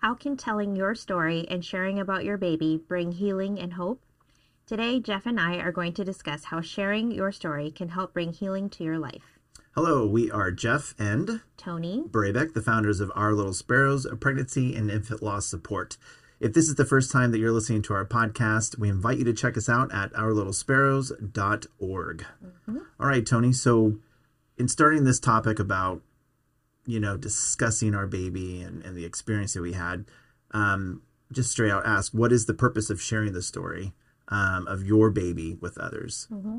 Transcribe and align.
How 0.00 0.14
can 0.14 0.38
telling 0.38 0.76
your 0.76 0.94
story 0.94 1.46
and 1.50 1.62
sharing 1.62 1.98
about 1.98 2.24
your 2.24 2.38
baby 2.38 2.80
bring 2.88 3.12
healing 3.12 3.60
and 3.60 3.74
hope? 3.74 4.00
Today, 4.64 4.98
Jeff 4.98 5.26
and 5.26 5.38
I 5.38 5.56
are 5.56 5.72
going 5.72 5.92
to 5.92 6.04
discuss 6.04 6.44
how 6.44 6.62
sharing 6.62 7.10
your 7.10 7.32
story 7.32 7.70
can 7.70 7.90
help 7.90 8.14
bring 8.14 8.32
healing 8.32 8.70
to 8.70 8.82
your 8.82 8.98
life. 8.98 9.38
Hello, 9.74 10.06
we 10.06 10.30
are 10.30 10.50
Jeff 10.50 10.94
and 10.98 11.42
Tony. 11.58 12.02
Brabeck, 12.08 12.54
the 12.54 12.62
founders 12.62 13.00
of 13.00 13.12
Our 13.14 13.34
Little 13.34 13.52
Sparrows, 13.52 14.06
a 14.06 14.16
pregnancy 14.16 14.74
and 14.74 14.90
infant 14.90 15.22
loss 15.22 15.44
support. 15.44 15.98
If 16.40 16.54
this 16.54 16.70
is 16.70 16.76
the 16.76 16.86
first 16.86 17.12
time 17.12 17.30
that 17.32 17.38
you're 17.38 17.52
listening 17.52 17.82
to 17.82 17.92
our 17.92 18.06
podcast, 18.06 18.78
we 18.78 18.88
invite 18.88 19.18
you 19.18 19.24
to 19.24 19.34
check 19.34 19.58
us 19.58 19.68
out 19.68 19.92
at 19.92 20.14
ourlittlesparrows.org. 20.14 22.24
Mm-hmm. 22.42 22.78
All 22.98 23.06
right, 23.06 23.26
Tony. 23.26 23.52
So, 23.52 23.98
in 24.56 24.66
starting 24.66 25.04
this 25.04 25.20
topic 25.20 25.58
about, 25.58 26.00
you 26.90 27.00
know, 27.00 27.16
discussing 27.16 27.94
our 27.94 28.06
baby 28.06 28.62
and, 28.62 28.84
and 28.84 28.96
the 28.96 29.04
experience 29.04 29.54
that 29.54 29.62
we 29.62 29.72
had, 29.72 30.06
um, 30.52 31.02
just 31.32 31.50
straight 31.50 31.70
out 31.70 31.86
ask, 31.86 32.12
what 32.12 32.32
is 32.32 32.46
the 32.46 32.54
purpose 32.54 32.90
of 32.90 33.00
sharing 33.00 33.32
the 33.32 33.42
story 33.42 33.92
um, 34.28 34.66
of 34.66 34.84
your 34.84 35.10
baby 35.10 35.54
with 35.60 35.78
others? 35.78 36.26
Mm-hmm. 36.32 36.58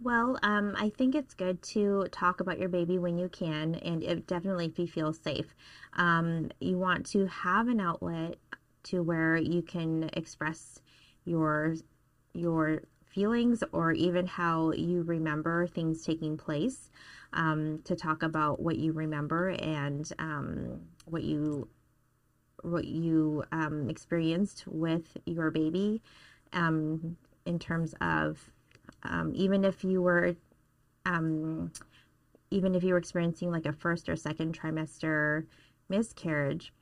Well, 0.00 0.38
um, 0.42 0.74
I 0.76 0.90
think 0.90 1.14
it's 1.14 1.34
good 1.34 1.60
to 1.74 2.06
talk 2.12 2.40
about 2.40 2.58
your 2.58 2.68
baby 2.68 2.98
when 2.98 3.18
you 3.18 3.28
can, 3.28 3.74
and 3.76 4.02
it, 4.02 4.26
definitely 4.26 4.66
if 4.66 4.78
you 4.78 4.86
feel 4.86 5.12
safe. 5.12 5.54
Um, 5.94 6.50
you 6.60 6.78
want 6.78 7.06
to 7.06 7.26
have 7.26 7.66
an 7.66 7.80
outlet 7.80 8.36
to 8.84 9.02
where 9.02 9.36
you 9.36 9.62
can 9.62 10.10
express 10.12 10.80
your 11.24 11.74
your 12.32 12.82
feelings 13.10 13.62
or 13.72 13.92
even 13.92 14.26
how 14.26 14.72
you 14.72 15.02
remember 15.02 15.66
things 15.66 16.04
taking 16.04 16.36
place 16.36 16.90
um, 17.32 17.80
to 17.84 17.94
talk 17.94 18.22
about 18.22 18.60
what 18.60 18.76
you 18.76 18.92
remember 18.92 19.50
and 19.50 20.12
um, 20.18 20.80
what 21.06 21.22
you 21.22 21.68
what 22.62 22.84
you 22.84 23.44
um, 23.52 23.88
experienced 23.88 24.64
with 24.66 25.16
your 25.26 25.50
baby 25.50 26.02
um, 26.52 27.16
in 27.46 27.58
terms 27.58 27.94
of 28.00 28.50
um, 29.04 29.32
even 29.34 29.64
if 29.64 29.84
you 29.84 30.02
were 30.02 30.34
um, 31.06 31.70
even 32.50 32.74
if 32.74 32.82
you 32.82 32.92
were 32.92 32.98
experiencing 32.98 33.50
like 33.50 33.66
a 33.66 33.72
first 33.72 34.08
or 34.08 34.16
second 34.16 34.58
trimester 34.58 35.44
miscarriage 35.88 36.72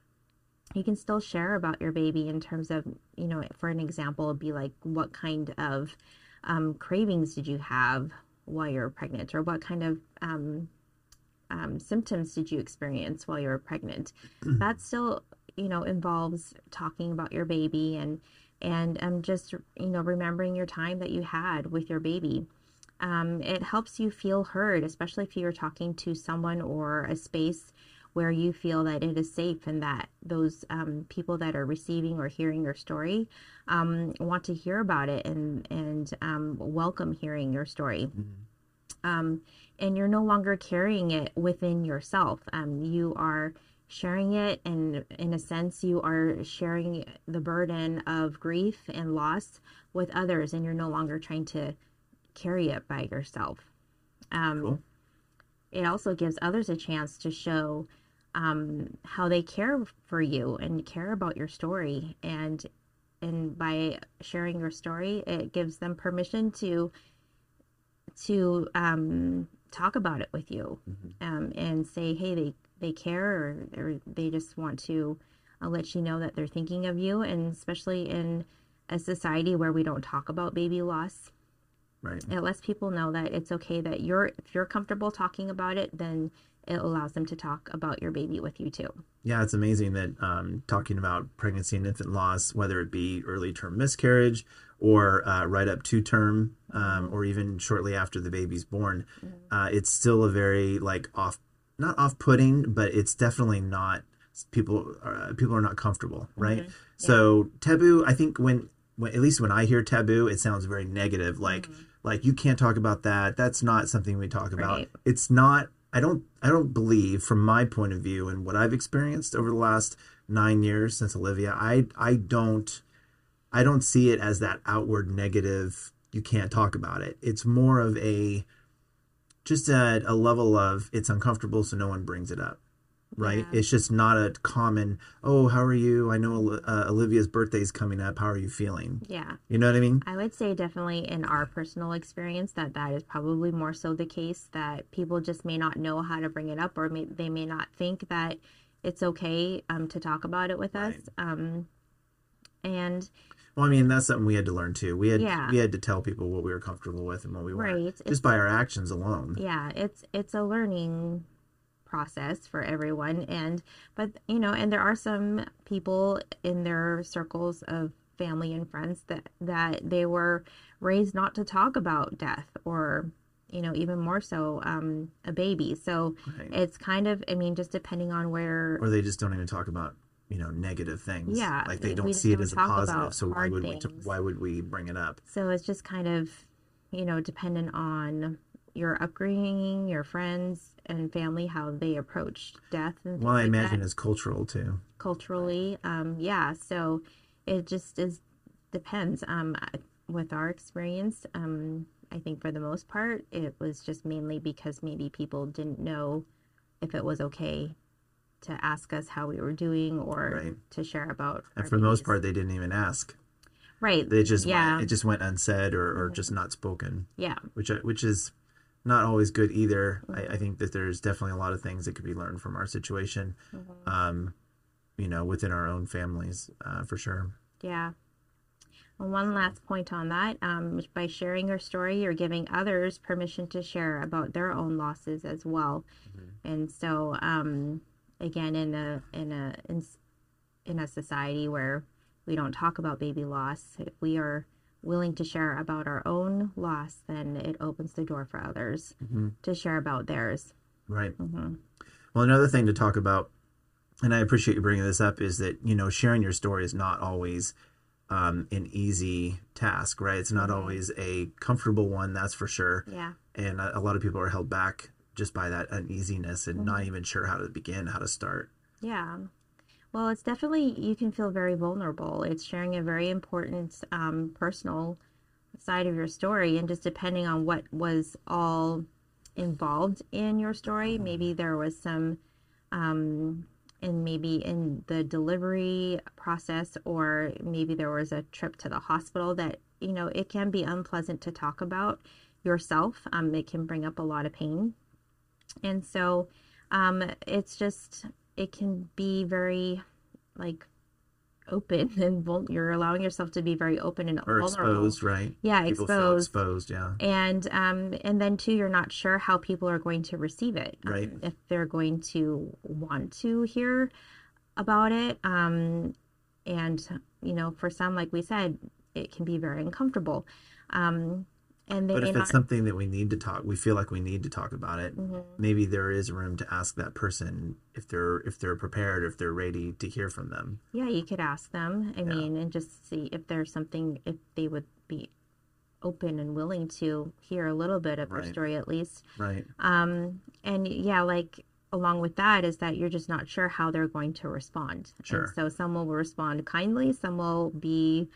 you 0.74 0.82
can 0.82 0.96
still 0.96 1.20
share 1.20 1.54
about 1.54 1.80
your 1.80 1.92
baby 1.92 2.28
in 2.28 2.40
terms 2.40 2.70
of, 2.70 2.84
you 3.16 3.26
know, 3.26 3.42
for 3.56 3.68
an 3.68 3.80
example, 3.80 4.32
be 4.34 4.52
like, 4.52 4.72
what 4.82 5.12
kind 5.12 5.54
of 5.58 5.96
um, 6.44 6.74
cravings 6.74 7.34
did 7.34 7.46
you 7.46 7.58
have 7.58 8.10
while 8.44 8.68
you 8.68 8.80
were 8.80 8.90
pregnant, 8.90 9.34
or 9.34 9.42
what 9.42 9.60
kind 9.60 9.82
of 9.82 9.98
um, 10.22 10.68
um, 11.50 11.78
symptoms 11.78 12.34
did 12.34 12.50
you 12.50 12.58
experience 12.58 13.26
while 13.26 13.38
you 13.38 13.48
were 13.48 13.58
pregnant? 13.58 14.12
Mm-hmm. 14.44 14.58
That 14.58 14.80
still, 14.80 15.22
you 15.56 15.68
know, 15.68 15.82
involves 15.82 16.54
talking 16.70 17.12
about 17.12 17.32
your 17.32 17.44
baby 17.44 17.96
and 17.96 18.20
and 18.62 18.98
um, 19.02 19.22
just 19.22 19.52
you 19.52 19.86
know 19.86 20.00
remembering 20.00 20.54
your 20.54 20.66
time 20.66 20.98
that 21.00 21.10
you 21.10 21.22
had 21.22 21.70
with 21.70 21.90
your 21.90 22.00
baby. 22.00 22.46
Um, 23.00 23.42
it 23.42 23.62
helps 23.62 24.00
you 24.00 24.10
feel 24.10 24.42
heard, 24.42 24.82
especially 24.82 25.24
if 25.24 25.36
you're 25.36 25.52
talking 25.52 25.92
to 25.94 26.14
someone 26.14 26.62
or 26.62 27.04
a 27.04 27.14
space 27.14 27.72
where 28.16 28.30
you 28.30 28.50
feel 28.50 28.82
that 28.82 29.04
it 29.04 29.18
is 29.18 29.30
safe 29.30 29.66
and 29.66 29.82
that 29.82 30.08
those 30.22 30.64
um, 30.70 31.04
people 31.10 31.36
that 31.36 31.54
are 31.54 31.66
receiving 31.66 32.18
or 32.18 32.28
hearing 32.28 32.64
your 32.64 32.74
story 32.74 33.28
um, 33.68 34.14
want 34.18 34.42
to 34.42 34.54
hear 34.54 34.80
about 34.80 35.10
it 35.10 35.26
and 35.26 35.68
and 35.70 36.14
um, 36.22 36.56
welcome 36.58 37.12
hearing 37.12 37.52
your 37.52 37.66
story. 37.66 38.06
Mm-hmm. 38.06 38.30
Um, 39.04 39.42
and 39.78 39.98
you're 39.98 40.08
no 40.08 40.22
longer 40.22 40.56
carrying 40.56 41.10
it 41.10 41.30
within 41.36 41.84
yourself. 41.84 42.40
Um, 42.54 42.82
you 42.86 43.12
are 43.16 43.52
sharing 43.86 44.32
it, 44.32 44.62
and 44.64 45.04
in 45.18 45.34
a 45.34 45.38
sense, 45.38 45.84
you 45.84 46.00
are 46.00 46.42
sharing 46.42 47.04
the 47.28 47.40
burden 47.40 48.02
of 48.06 48.40
grief 48.40 48.78
and 48.94 49.14
loss 49.14 49.60
with 49.92 50.10
others, 50.14 50.54
and 50.54 50.64
you're 50.64 50.72
no 50.72 50.88
longer 50.88 51.18
trying 51.18 51.44
to 51.44 51.74
carry 52.32 52.70
it 52.70 52.88
by 52.88 53.08
yourself. 53.12 53.58
Um, 54.32 54.62
cool. 54.62 54.78
It 55.70 55.84
also 55.84 56.14
gives 56.14 56.38
others 56.40 56.70
a 56.70 56.76
chance 56.76 57.18
to 57.18 57.30
show 57.30 57.86
um, 58.36 58.96
how 59.04 59.28
they 59.28 59.42
care 59.42 59.82
for 60.04 60.20
you 60.20 60.56
and 60.56 60.84
care 60.84 61.12
about 61.12 61.36
your 61.36 61.48
story 61.48 62.16
and 62.22 62.64
and 63.22 63.56
by 63.56 63.98
sharing 64.20 64.60
your 64.60 64.70
story 64.70 65.24
it 65.26 65.52
gives 65.52 65.78
them 65.78 65.94
permission 65.94 66.50
to 66.50 66.92
to 68.24 68.68
um, 68.74 69.48
talk 69.70 69.96
about 69.96 70.20
it 70.20 70.28
with 70.32 70.50
you 70.50 70.78
mm-hmm. 70.88 71.26
um, 71.26 71.52
and 71.56 71.86
say 71.86 72.14
hey 72.14 72.34
they 72.34 72.54
they 72.78 72.92
care 72.92 73.24
or, 73.24 73.68
or 73.76 74.00
they 74.06 74.28
just 74.28 74.56
want 74.58 74.78
to 74.78 75.18
uh, 75.62 75.68
let 75.68 75.94
you 75.94 76.02
know 76.02 76.20
that 76.20 76.36
they're 76.36 76.46
thinking 76.46 76.84
of 76.84 76.98
you 76.98 77.22
and 77.22 77.50
especially 77.50 78.08
in 78.08 78.44
a 78.90 78.98
society 78.98 79.56
where 79.56 79.72
we 79.72 79.82
don't 79.82 80.02
talk 80.02 80.28
about 80.28 80.54
baby 80.54 80.82
loss 80.82 81.30
right 82.02 82.22
it 82.30 82.42
lets 82.42 82.60
people 82.60 82.90
know 82.90 83.10
that 83.10 83.32
it's 83.32 83.50
okay 83.50 83.80
that 83.80 84.02
you're 84.02 84.26
if 84.26 84.54
you're 84.54 84.66
comfortable 84.66 85.10
talking 85.10 85.48
about 85.48 85.78
it 85.78 85.88
then 85.96 86.30
it 86.66 86.80
allows 86.80 87.12
them 87.12 87.26
to 87.26 87.36
talk 87.36 87.70
about 87.72 88.02
your 88.02 88.10
baby 88.10 88.40
with 88.40 88.58
you 88.58 88.70
too. 88.70 88.88
Yeah, 89.22 89.42
it's 89.42 89.54
amazing 89.54 89.92
that 89.94 90.14
um, 90.20 90.62
talking 90.66 90.98
about 90.98 91.28
pregnancy 91.36 91.76
and 91.76 91.86
infant 91.86 92.12
loss, 92.12 92.54
whether 92.54 92.80
it 92.80 92.90
be 92.90 93.22
early 93.26 93.52
term 93.52 93.76
miscarriage 93.76 94.44
or 94.78 95.26
uh, 95.26 95.44
right 95.46 95.68
up 95.68 95.82
to 95.84 96.02
term, 96.02 96.56
um, 96.72 96.82
mm-hmm. 96.82 97.14
or 97.14 97.24
even 97.24 97.58
shortly 97.58 97.94
after 97.94 98.20
the 98.20 98.30
baby's 98.30 98.64
born, 98.64 99.06
mm-hmm. 99.24 99.54
uh, 99.54 99.68
it's 99.68 99.90
still 99.90 100.24
a 100.24 100.30
very 100.30 100.78
like 100.78 101.08
off, 101.14 101.38
not 101.78 101.98
off 101.98 102.18
putting, 102.18 102.72
but 102.74 102.92
it's 102.92 103.14
definitely 103.14 103.60
not 103.60 104.02
people. 104.50 104.94
Uh, 105.02 105.32
people 105.36 105.54
are 105.54 105.62
not 105.62 105.76
comfortable, 105.76 106.28
right? 106.36 106.58
Mm-hmm. 106.58 106.70
So 106.96 107.44
yeah. 107.44 107.50
taboo. 107.60 108.04
I 108.06 108.12
think 108.12 108.38
when, 108.38 108.68
when 108.96 109.12
at 109.14 109.20
least 109.20 109.40
when 109.40 109.52
I 109.52 109.64
hear 109.64 109.82
taboo, 109.82 110.26
it 110.26 110.40
sounds 110.40 110.64
very 110.66 110.84
negative. 110.84 111.38
Like 111.38 111.68
mm-hmm. 111.68 111.82
like 112.02 112.24
you 112.24 112.32
can't 112.32 112.58
talk 112.58 112.76
about 112.76 113.02
that. 113.04 113.36
That's 113.36 113.62
not 113.62 113.88
something 113.88 114.18
we 114.18 114.28
talk 114.28 114.52
about. 114.52 114.78
Right. 114.78 114.90
It's 115.04 115.30
not 115.30 115.68
I 115.96 116.00
don't 116.00 116.24
I 116.42 116.50
don't 116.50 116.74
believe 116.74 117.22
from 117.22 117.42
my 117.42 117.64
point 117.64 117.94
of 117.94 118.02
view 118.02 118.28
and 118.28 118.44
what 118.44 118.54
I've 118.54 118.74
experienced 118.74 119.34
over 119.34 119.48
the 119.48 119.56
last 119.56 119.96
9 120.28 120.62
years 120.62 120.94
since 120.94 121.16
Olivia, 121.16 121.54
I 121.56 121.86
I 121.96 122.16
don't 122.16 122.82
I 123.50 123.62
don't 123.62 123.80
see 123.80 124.10
it 124.10 124.20
as 124.20 124.38
that 124.40 124.60
outward 124.66 125.10
negative 125.10 125.92
you 126.12 126.20
can't 126.20 126.52
talk 126.52 126.74
about 126.74 127.00
it. 127.00 127.16
It's 127.22 127.46
more 127.46 127.80
of 127.80 127.96
a 127.96 128.44
just 129.46 129.70
at 129.70 130.02
a 130.04 130.12
level 130.12 130.54
of 130.54 130.90
it's 130.92 131.08
uncomfortable 131.08 131.64
so 131.64 131.78
no 131.78 131.88
one 131.88 132.04
brings 132.04 132.30
it 132.30 132.40
up 132.40 132.60
right? 133.16 133.46
Yeah. 133.52 133.58
It's 133.58 133.70
just 133.70 133.90
not 133.90 134.16
a 134.16 134.30
common, 134.42 134.98
oh, 135.22 135.48
how 135.48 135.62
are 135.62 135.74
you? 135.74 136.10
I 136.10 136.18
know 136.18 136.60
uh, 136.66 136.86
Olivia's 136.88 137.26
birthday 137.26 137.60
is 137.60 137.72
coming 137.72 138.00
up. 138.00 138.18
How 138.18 138.26
are 138.26 138.38
you 138.38 138.48
feeling? 138.48 139.02
Yeah. 139.08 139.32
You 139.48 139.58
know 139.58 139.66
what 139.66 139.76
I 139.76 139.80
mean? 139.80 140.02
I 140.06 140.16
would 140.16 140.34
say 140.34 140.54
definitely 140.54 141.10
in 141.10 141.24
our 141.24 141.46
personal 141.46 141.92
experience 141.92 142.52
that 142.52 142.74
that 142.74 142.92
is 142.92 143.02
probably 143.02 143.52
more 143.52 143.72
so 143.72 143.94
the 143.94 144.06
case 144.06 144.48
that 144.52 144.90
people 144.90 145.20
just 145.20 145.44
may 145.44 145.58
not 145.58 145.76
know 145.76 146.02
how 146.02 146.20
to 146.20 146.28
bring 146.28 146.48
it 146.48 146.58
up 146.58 146.76
or 146.76 146.88
may, 146.88 147.04
they 147.04 147.28
may 147.28 147.46
not 147.46 147.68
think 147.76 148.08
that 148.08 148.38
it's 148.82 149.02
okay 149.02 149.62
um, 149.68 149.88
to 149.88 150.00
talk 150.00 150.24
about 150.24 150.50
it 150.50 150.58
with 150.58 150.74
right. 150.74 150.96
us. 150.96 151.08
Um, 151.18 151.68
and 152.62 153.08
well, 153.56 153.64
I 153.64 153.68
mean, 153.70 153.88
that's 153.88 154.06
something 154.06 154.26
we 154.26 154.34
had 154.34 154.44
to 154.46 154.52
learn 154.52 154.74
too. 154.74 154.96
We 154.96 155.08
had 155.08 155.22
yeah. 155.22 155.50
we 155.50 155.56
had 155.56 155.72
to 155.72 155.78
tell 155.78 156.02
people 156.02 156.30
what 156.30 156.44
we 156.44 156.52
were 156.52 156.60
comfortable 156.60 157.06
with 157.06 157.24
and 157.24 157.34
what 157.34 157.44
we 157.44 157.54
weren't, 157.54 157.84
right. 157.84 157.96
just 157.96 158.02
it's, 158.04 158.20
by 158.20 158.34
our 158.34 158.46
actions 158.46 158.90
alone. 158.90 159.36
Yeah, 159.38 159.70
it's 159.74 160.04
it's 160.12 160.34
a 160.34 160.42
learning 160.42 161.24
process 161.86 162.46
for 162.46 162.62
everyone 162.62 163.22
and 163.28 163.62
but 163.94 164.10
you 164.28 164.38
know 164.38 164.52
and 164.52 164.72
there 164.72 164.80
are 164.80 164.96
some 164.96 165.44
people 165.64 166.20
in 166.42 166.64
their 166.64 167.02
circles 167.02 167.62
of 167.68 167.92
family 168.18 168.52
and 168.52 168.68
friends 168.68 169.04
that 169.06 169.28
that 169.40 169.80
they 169.88 170.04
were 170.04 170.44
raised 170.80 171.14
not 171.14 171.34
to 171.34 171.44
talk 171.44 171.76
about 171.76 172.18
death 172.18 172.48
or 172.64 173.10
you 173.50 173.62
know 173.62 173.72
even 173.74 173.98
more 173.98 174.20
so 174.20 174.60
um 174.64 175.08
a 175.24 175.32
baby 175.32 175.74
so 175.74 176.14
right. 176.38 176.52
it's 176.52 176.76
kind 176.76 177.06
of 177.06 177.22
i 177.28 177.34
mean 177.34 177.54
just 177.54 177.70
depending 177.70 178.12
on 178.12 178.30
where 178.30 178.78
or 178.80 178.90
they 178.90 179.02
just 179.02 179.20
don't 179.20 179.32
even 179.32 179.46
talk 179.46 179.68
about 179.68 179.94
you 180.28 180.38
know 180.38 180.50
negative 180.50 181.00
things 181.00 181.38
yeah 181.38 181.64
like 181.68 181.80
they 181.80 181.94
don't 181.94 182.12
see 182.14 182.32
it 182.32 182.40
as 182.40 182.52
a 182.52 182.56
positive 182.56 183.14
so 183.14 183.28
why 183.28 183.48
would 183.48 183.62
things. 183.62 183.86
we 183.86 183.92
why 184.02 184.18
would 184.18 184.40
we 184.40 184.60
bring 184.60 184.88
it 184.88 184.96
up 184.96 185.20
so 185.24 185.48
it's 185.50 185.64
just 185.64 185.84
kind 185.84 186.08
of 186.08 186.28
you 186.90 187.04
know 187.04 187.20
dependent 187.20 187.72
on 187.74 188.38
your 188.76 189.02
upbringing 189.02 189.88
your 189.88 190.04
friends 190.04 190.72
and 190.86 191.12
family 191.12 191.46
how 191.46 191.70
they 191.70 191.96
approach 191.96 192.54
death 192.70 192.94
and 193.04 193.22
well 193.22 193.34
i 193.34 193.38
like 193.38 193.46
imagine 193.46 193.80
that. 193.80 193.84
it's 193.84 193.94
cultural 193.94 194.44
too. 194.44 194.80
Culturally 194.98 195.78
um 195.84 196.16
yeah. 196.18 196.52
So 196.52 197.02
it 197.46 197.66
just 197.66 197.98
is 197.98 198.20
depends. 198.72 199.24
Um 199.26 199.56
with 200.08 200.32
our 200.32 200.48
experience 200.48 201.26
um 201.34 201.86
i 202.12 202.18
think 202.18 202.40
for 202.40 202.52
the 202.52 202.60
most 202.60 202.86
part 202.86 203.24
it 203.32 203.54
was 203.58 203.80
just 203.80 204.04
mainly 204.04 204.38
because 204.38 204.82
maybe 204.82 205.08
people 205.08 205.46
didn't 205.46 205.80
know 205.80 206.24
if 206.80 206.94
it 206.94 207.04
was 207.04 207.20
okay 207.20 207.74
to 208.42 208.56
ask 208.62 208.92
us 208.92 209.08
how 209.08 209.26
we 209.26 209.40
were 209.40 209.52
doing 209.52 209.98
or 209.98 210.40
right. 210.40 210.54
to 210.70 210.84
share 210.84 211.10
about 211.10 211.44
and 211.56 211.68
for 211.68 211.76
the 211.76 211.82
most 211.82 212.04
part 212.04 212.22
they 212.22 212.32
didn't 212.32 212.52
even 212.52 212.70
ask. 212.72 213.16
Right. 213.80 214.08
They 214.08 214.22
just 214.22 214.46
yeah. 214.46 214.72
went, 214.72 214.84
it 214.84 214.86
just 214.86 215.04
went 215.04 215.22
unsaid 215.22 215.74
or, 215.74 216.04
or 216.04 216.10
just 216.10 216.32
not 216.32 216.50
spoken. 216.52 217.06
Yeah. 217.16 217.36
Which 217.54 217.70
which 217.82 218.04
is 218.04 218.32
not 218.86 219.04
always 219.04 219.30
good 219.30 219.50
either. 219.52 220.02
Mm-hmm. 220.08 220.32
I, 220.32 220.34
I, 220.34 220.36
think 220.38 220.58
that 220.58 220.72
there's 220.72 221.00
definitely 221.00 221.32
a 221.32 221.36
lot 221.36 221.52
of 221.52 221.60
things 221.60 221.84
that 221.84 221.94
could 221.94 222.04
be 222.04 222.14
learned 222.14 222.40
from 222.40 222.56
our 222.56 222.66
situation. 222.66 223.34
Mm-hmm. 223.54 223.88
Um, 223.88 224.34
you 224.96 225.08
know, 225.08 225.24
within 225.24 225.52
our 225.52 225.66
own 225.66 225.86
families, 225.86 226.48
uh, 226.64 226.84
for 226.84 226.96
sure. 226.96 227.32
Yeah. 227.60 227.92
And 228.98 229.12
one 229.12 229.34
last 229.34 229.62
point 229.66 229.92
on 229.92 230.08
that 230.08 230.38
um, 230.40 230.80
by 230.94 231.06
sharing 231.06 231.48
your 231.48 231.58
story, 231.58 232.00
you're 232.02 232.14
giving 232.14 232.48
others 232.50 232.96
permission 232.96 233.46
to 233.48 233.62
share 233.62 234.00
about 234.00 234.32
their 234.32 234.52
own 234.52 234.78
losses 234.78 235.24
as 235.24 235.44
well. 235.44 235.84
Mm-hmm. 236.16 236.52
And 236.52 236.70
so, 236.70 237.16
um, 237.20 237.82
again, 238.20 238.56
in 238.56 238.74
a 238.74 239.02
in 239.12 239.32
a 239.32 239.54
in, 239.68 239.84
in 240.64 240.78
a 240.78 240.86
society 240.86 241.46
where 241.48 241.84
we 242.24 242.36
don't 242.36 242.52
talk 242.52 242.78
about 242.78 242.98
baby 242.98 243.24
loss, 243.24 243.76
if 243.78 243.92
we 244.00 244.16
are 244.16 244.46
willing 244.82 245.14
to 245.16 245.24
share 245.24 245.58
about 245.58 245.86
our 245.86 246.02
own 246.06 246.52
loss, 246.56 247.02
then 247.06 247.36
it 247.36 247.56
opens 247.60 247.92
the 247.92 248.04
door 248.04 248.26
for 248.30 248.42
others 248.42 248.94
mm-hmm. 249.02 249.28
to 249.42 249.54
share 249.54 249.76
about 249.76 250.06
theirs. 250.06 250.54
Right. 250.88 251.16
Mm-hmm. 251.18 251.54
Well, 252.14 252.24
another 252.24 252.48
thing 252.48 252.66
to 252.66 252.72
talk 252.72 252.96
about, 252.96 253.30
and 254.02 254.14
I 254.14 254.20
appreciate 254.20 254.54
you 254.54 254.62
bringing 254.62 254.84
this 254.84 255.00
up, 255.00 255.20
is 255.20 255.38
that 255.38 255.58
you 255.64 255.74
know 255.74 255.90
sharing 255.90 256.22
your 256.22 256.32
story 256.32 256.64
is 256.64 256.74
not 256.74 257.00
always 257.00 257.54
um, 258.08 258.46
an 258.52 258.68
easy 258.72 259.40
task, 259.54 260.00
right? 260.00 260.18
It's 260.18 260.32
not 260.32 260.48
mm-hmm. 260.48 260.60
always 260.60 260.90
a 260.96 261.28
comfortable 261.40 261.88
one, 261.88 262.12
that's 262.12 262.34
for 262.34 262.46
sure. 262.46 262.84
Yeah. 262.90 263.12
And 263.34 263.60
a, 263.60 263.78
a 263.78 263.80
lot 263.80 263.96
of 263.96 264.02
people 264.02 264.20
are 264.20 264.28
held 264.28 264.48
back 264.48 264.90
just 265.16 265.34
by 265.34 265.48
that 265.48 265.70
uneasiness 265.70 266.46
and 266.46 266.58
mm-hmm. 266.58 266.66
not 266.66 266.84
even 266.84 267.02
sure 267.02 267.26
how 267.26 267.38
to 267.38 267.48
begin, 267.48 267.86
how 267.88 267.98
to 267.98 268.08
start. 268.08 268.50
Yeah. 268.80 269.18
Well, 269.96 270.10
it's 270.10 270.22
definitely, 270.22 270.78
you 270.78 270.94
can 270.94 271.10
feel 271.10 271.30
very 271.30 271.54
vulnerable. 271.54 272.22
It's 272.22 272.44
sharing 272.44 272.76
a 272.76 272.82
very 272.82 273.08
important 273.08 273.82
um, 273.92 274.30
personal 274.34 274.98
side 275.58 275.86
of 275.86 275.94
your 275.94 276.06
story. 276.06 276.58
And 276.58 276.68
just 276.68 276.82
depending 276.82 277.26
on 277.26 277.46
what 277.46 277.64
was 277.72 278.14
all 278.26 278.84
involved 279.36 280.02
in 280.12 280.38
your 280.38 280.52
story, 280.52 280.98
maybe 280.98 281.32
there 281.32 281.56
was 281.56 281.80
some, 281.80 282.18
um, 282.72 283.46
and 283.80 284.04
maybe 284.04 284.44
in 284.44 284.84
the 284.86 285.02
delivery 285.02 285.98
process, 286.14 286.76
or 286.84 287.32
maybe 287.42 287.74
there 287.74 287.90
was 287.90 288.12
a 288.12 288.20
trip 288.32 288.56
to 288.56 288.68
the 288.68 288.78
hospital 288.78 289.34
that, 289.36 289.60
you 289.80 289.94
know, 289.94 290.08
it 290.08 290.28
can 290.28 290.50
be 290.50 290.62
unpleasant 290.62 291.22
to 291.22 291.30
talk 291.30 291.62
about 291.62 292.00
yourself. 292.44 293.00
Um, 293.14 293.34
it 293.34 293.46
can 293.46 293.64
bring 293.64 293.86
up 293.86 293.98
a 293.98 294.02
lot 294.02 294.26
of 294.26 294.34
pain. 294.34 294.74
And 295.62 295.82
so 295.82 296.28
um, 296.70 297.02
it's 297.26 297.56
just, 297.56 298.04
it 298.36 298.52
can 298.52 298.88
be 298.96 299.24
very 299.24 299.82
like 300.36 300.66
open 301.48 301.90
and 302.02 302.24
vul- 302.24 302.46
you're 302.48 302.72
allowing 302.72 303.02
yourself 303.02 303.30
to 303.32 303.42
be 303.42 303.54
very 303.54 303.78
open 303.78 304.08
and 304.08 304.20
or 304.26 304.40
vulnerable. 304.40 304.86
exposed, 304.86 305.02
right? 305.02 305.32
Yeah, 305.42 305.62
people 305.64 305.84
exposed. 305.84 306.28
exposed, 306.28 306.70
yeah. 306.70 306.94
And 307.00 307.48
um, 307.50 307.94
and 308.02 308.20
then 308.20 308.36
too, 308.36 308.52
you're 308.52 308.68
not 308.68 308.92
sure 308.92 309.18
how 309.18 309.38
people 309.38 309.68
are 309.68 309.78
going 309.78 310.02
to 310.04 310.16
receive 310.16 310.56
it, 310.56 310.76
right? 310.84 311.10
Um, 311.10 311.20
if 311.22 311.34
they're 311.48 311.66
going 311.66 312.00
to 312.12 312.56
want 312.62 313.12
to 313.18 313.42
hear 313.42 313.90
about 314.56 314.92
it, 314.92 315.18
um, 315.24 315.94
and 316.44 316.86
you 317.22 317.32
know, 317.32 317.50
for 317.50 317.70
some, 317.70 317.94
like 317.94 318.12
we 318.12 318.22
said, 318.22 318.58
it 318.94 319.12
can 319.12 319.24
be 319.24 319.38
very 319.38 319.60
uncomfortable. 319.60 320.26
Um, 320.70 321.26
and 321.68 321.90
they 321.90 321.94
but 321.94 322.04
if 322.04 322.14
it's 322.14 322.30
something 322.30 322.64
that 322.64 322.76
we 322.76 322.86
need 322.86 323.10
to 323.10 323.16
talk 323.16 323.42
we 323.44 323.56
feel 323.56 323.74
like 323.74 323.90
we 323.90 324.00
need 324.00 324.22
to 324.22 324.28
talk 324.28 324.52
about 324.52 324.78
it 324.78 324.96
mm-hmm. 324.96 325.18
maybe 325.38 325.66
there 325.66 325.90
is 325.90 326.12
room 326.12 326.36
to 326.36 326.46
ask 326.50 326.76
that 326.76 326.94
person 326.94 327.56
if 327.74 327.88
they're 327.88 328.18
if 328.18 328.38
they're 328.38 328.56
prepared 328.56 329.04
if 329.04 329.18
they're 329.18 329.32
ready 329.32 329.72
to 329.72 329.88
hear 329.88 330.08
from 330.08 330.30
them 330.30 330.60
yeah 330.72 330.88
you 330.88 331.02
could 331.02 331.20
ask 331.20 331.50
them 331.52 331.92
i 331.96 332.00
yeah. 332.00 332.06
mean 332.06 332.36
and 332.36 332.52
just 332.52 332.88
see 332.88 333.08
if 333.12 333.26
there's 333.26 333.52
something 333.52 333.98
if 334.06 334.16
they 334.34 334.48
would 334.48 334.66
be 334.86 335.10
open 335.82 336.18
and 336.18 336.34
willing 336.34 336.68
to 336.68 337.12
hear 337.20 337.46
a 337.46 337.54
little 337.54 337.80
bit 337.80 337.98
of 337.98 338.10
right. 338.10 338.22
their 338.22 338.32
story 338.32 338.56
at 338.56 338.68
least 338.68 339.04
right 339.18 339.44
um 339.58 340.20
and 340.44 340.66
yeah 340.68 341.02
like 341.02 341.44
along 341.72 342.00
with 342.00 342.16
that 342.16 342.44
is 342.44 342.58
that 342.58 342.76
you're 342.76 342.88
just 342.88 343.08
not 343.08 343.28
sure 343.28 343.48
how 343.48 343.70
they're 343.70 343.88
going 343.88 344.12
to 344.12 344.28
respond 344.28 344.92
sure 345.02 345.24
and 345.24 345.34
so 345.34 345.48
some 345.48 345.74
will 345.74 345.86
respond 345.86 346.44
kindly 346.46 346.92
some 346.92 347.18
will 347.18 347.50
be 347.50 348.08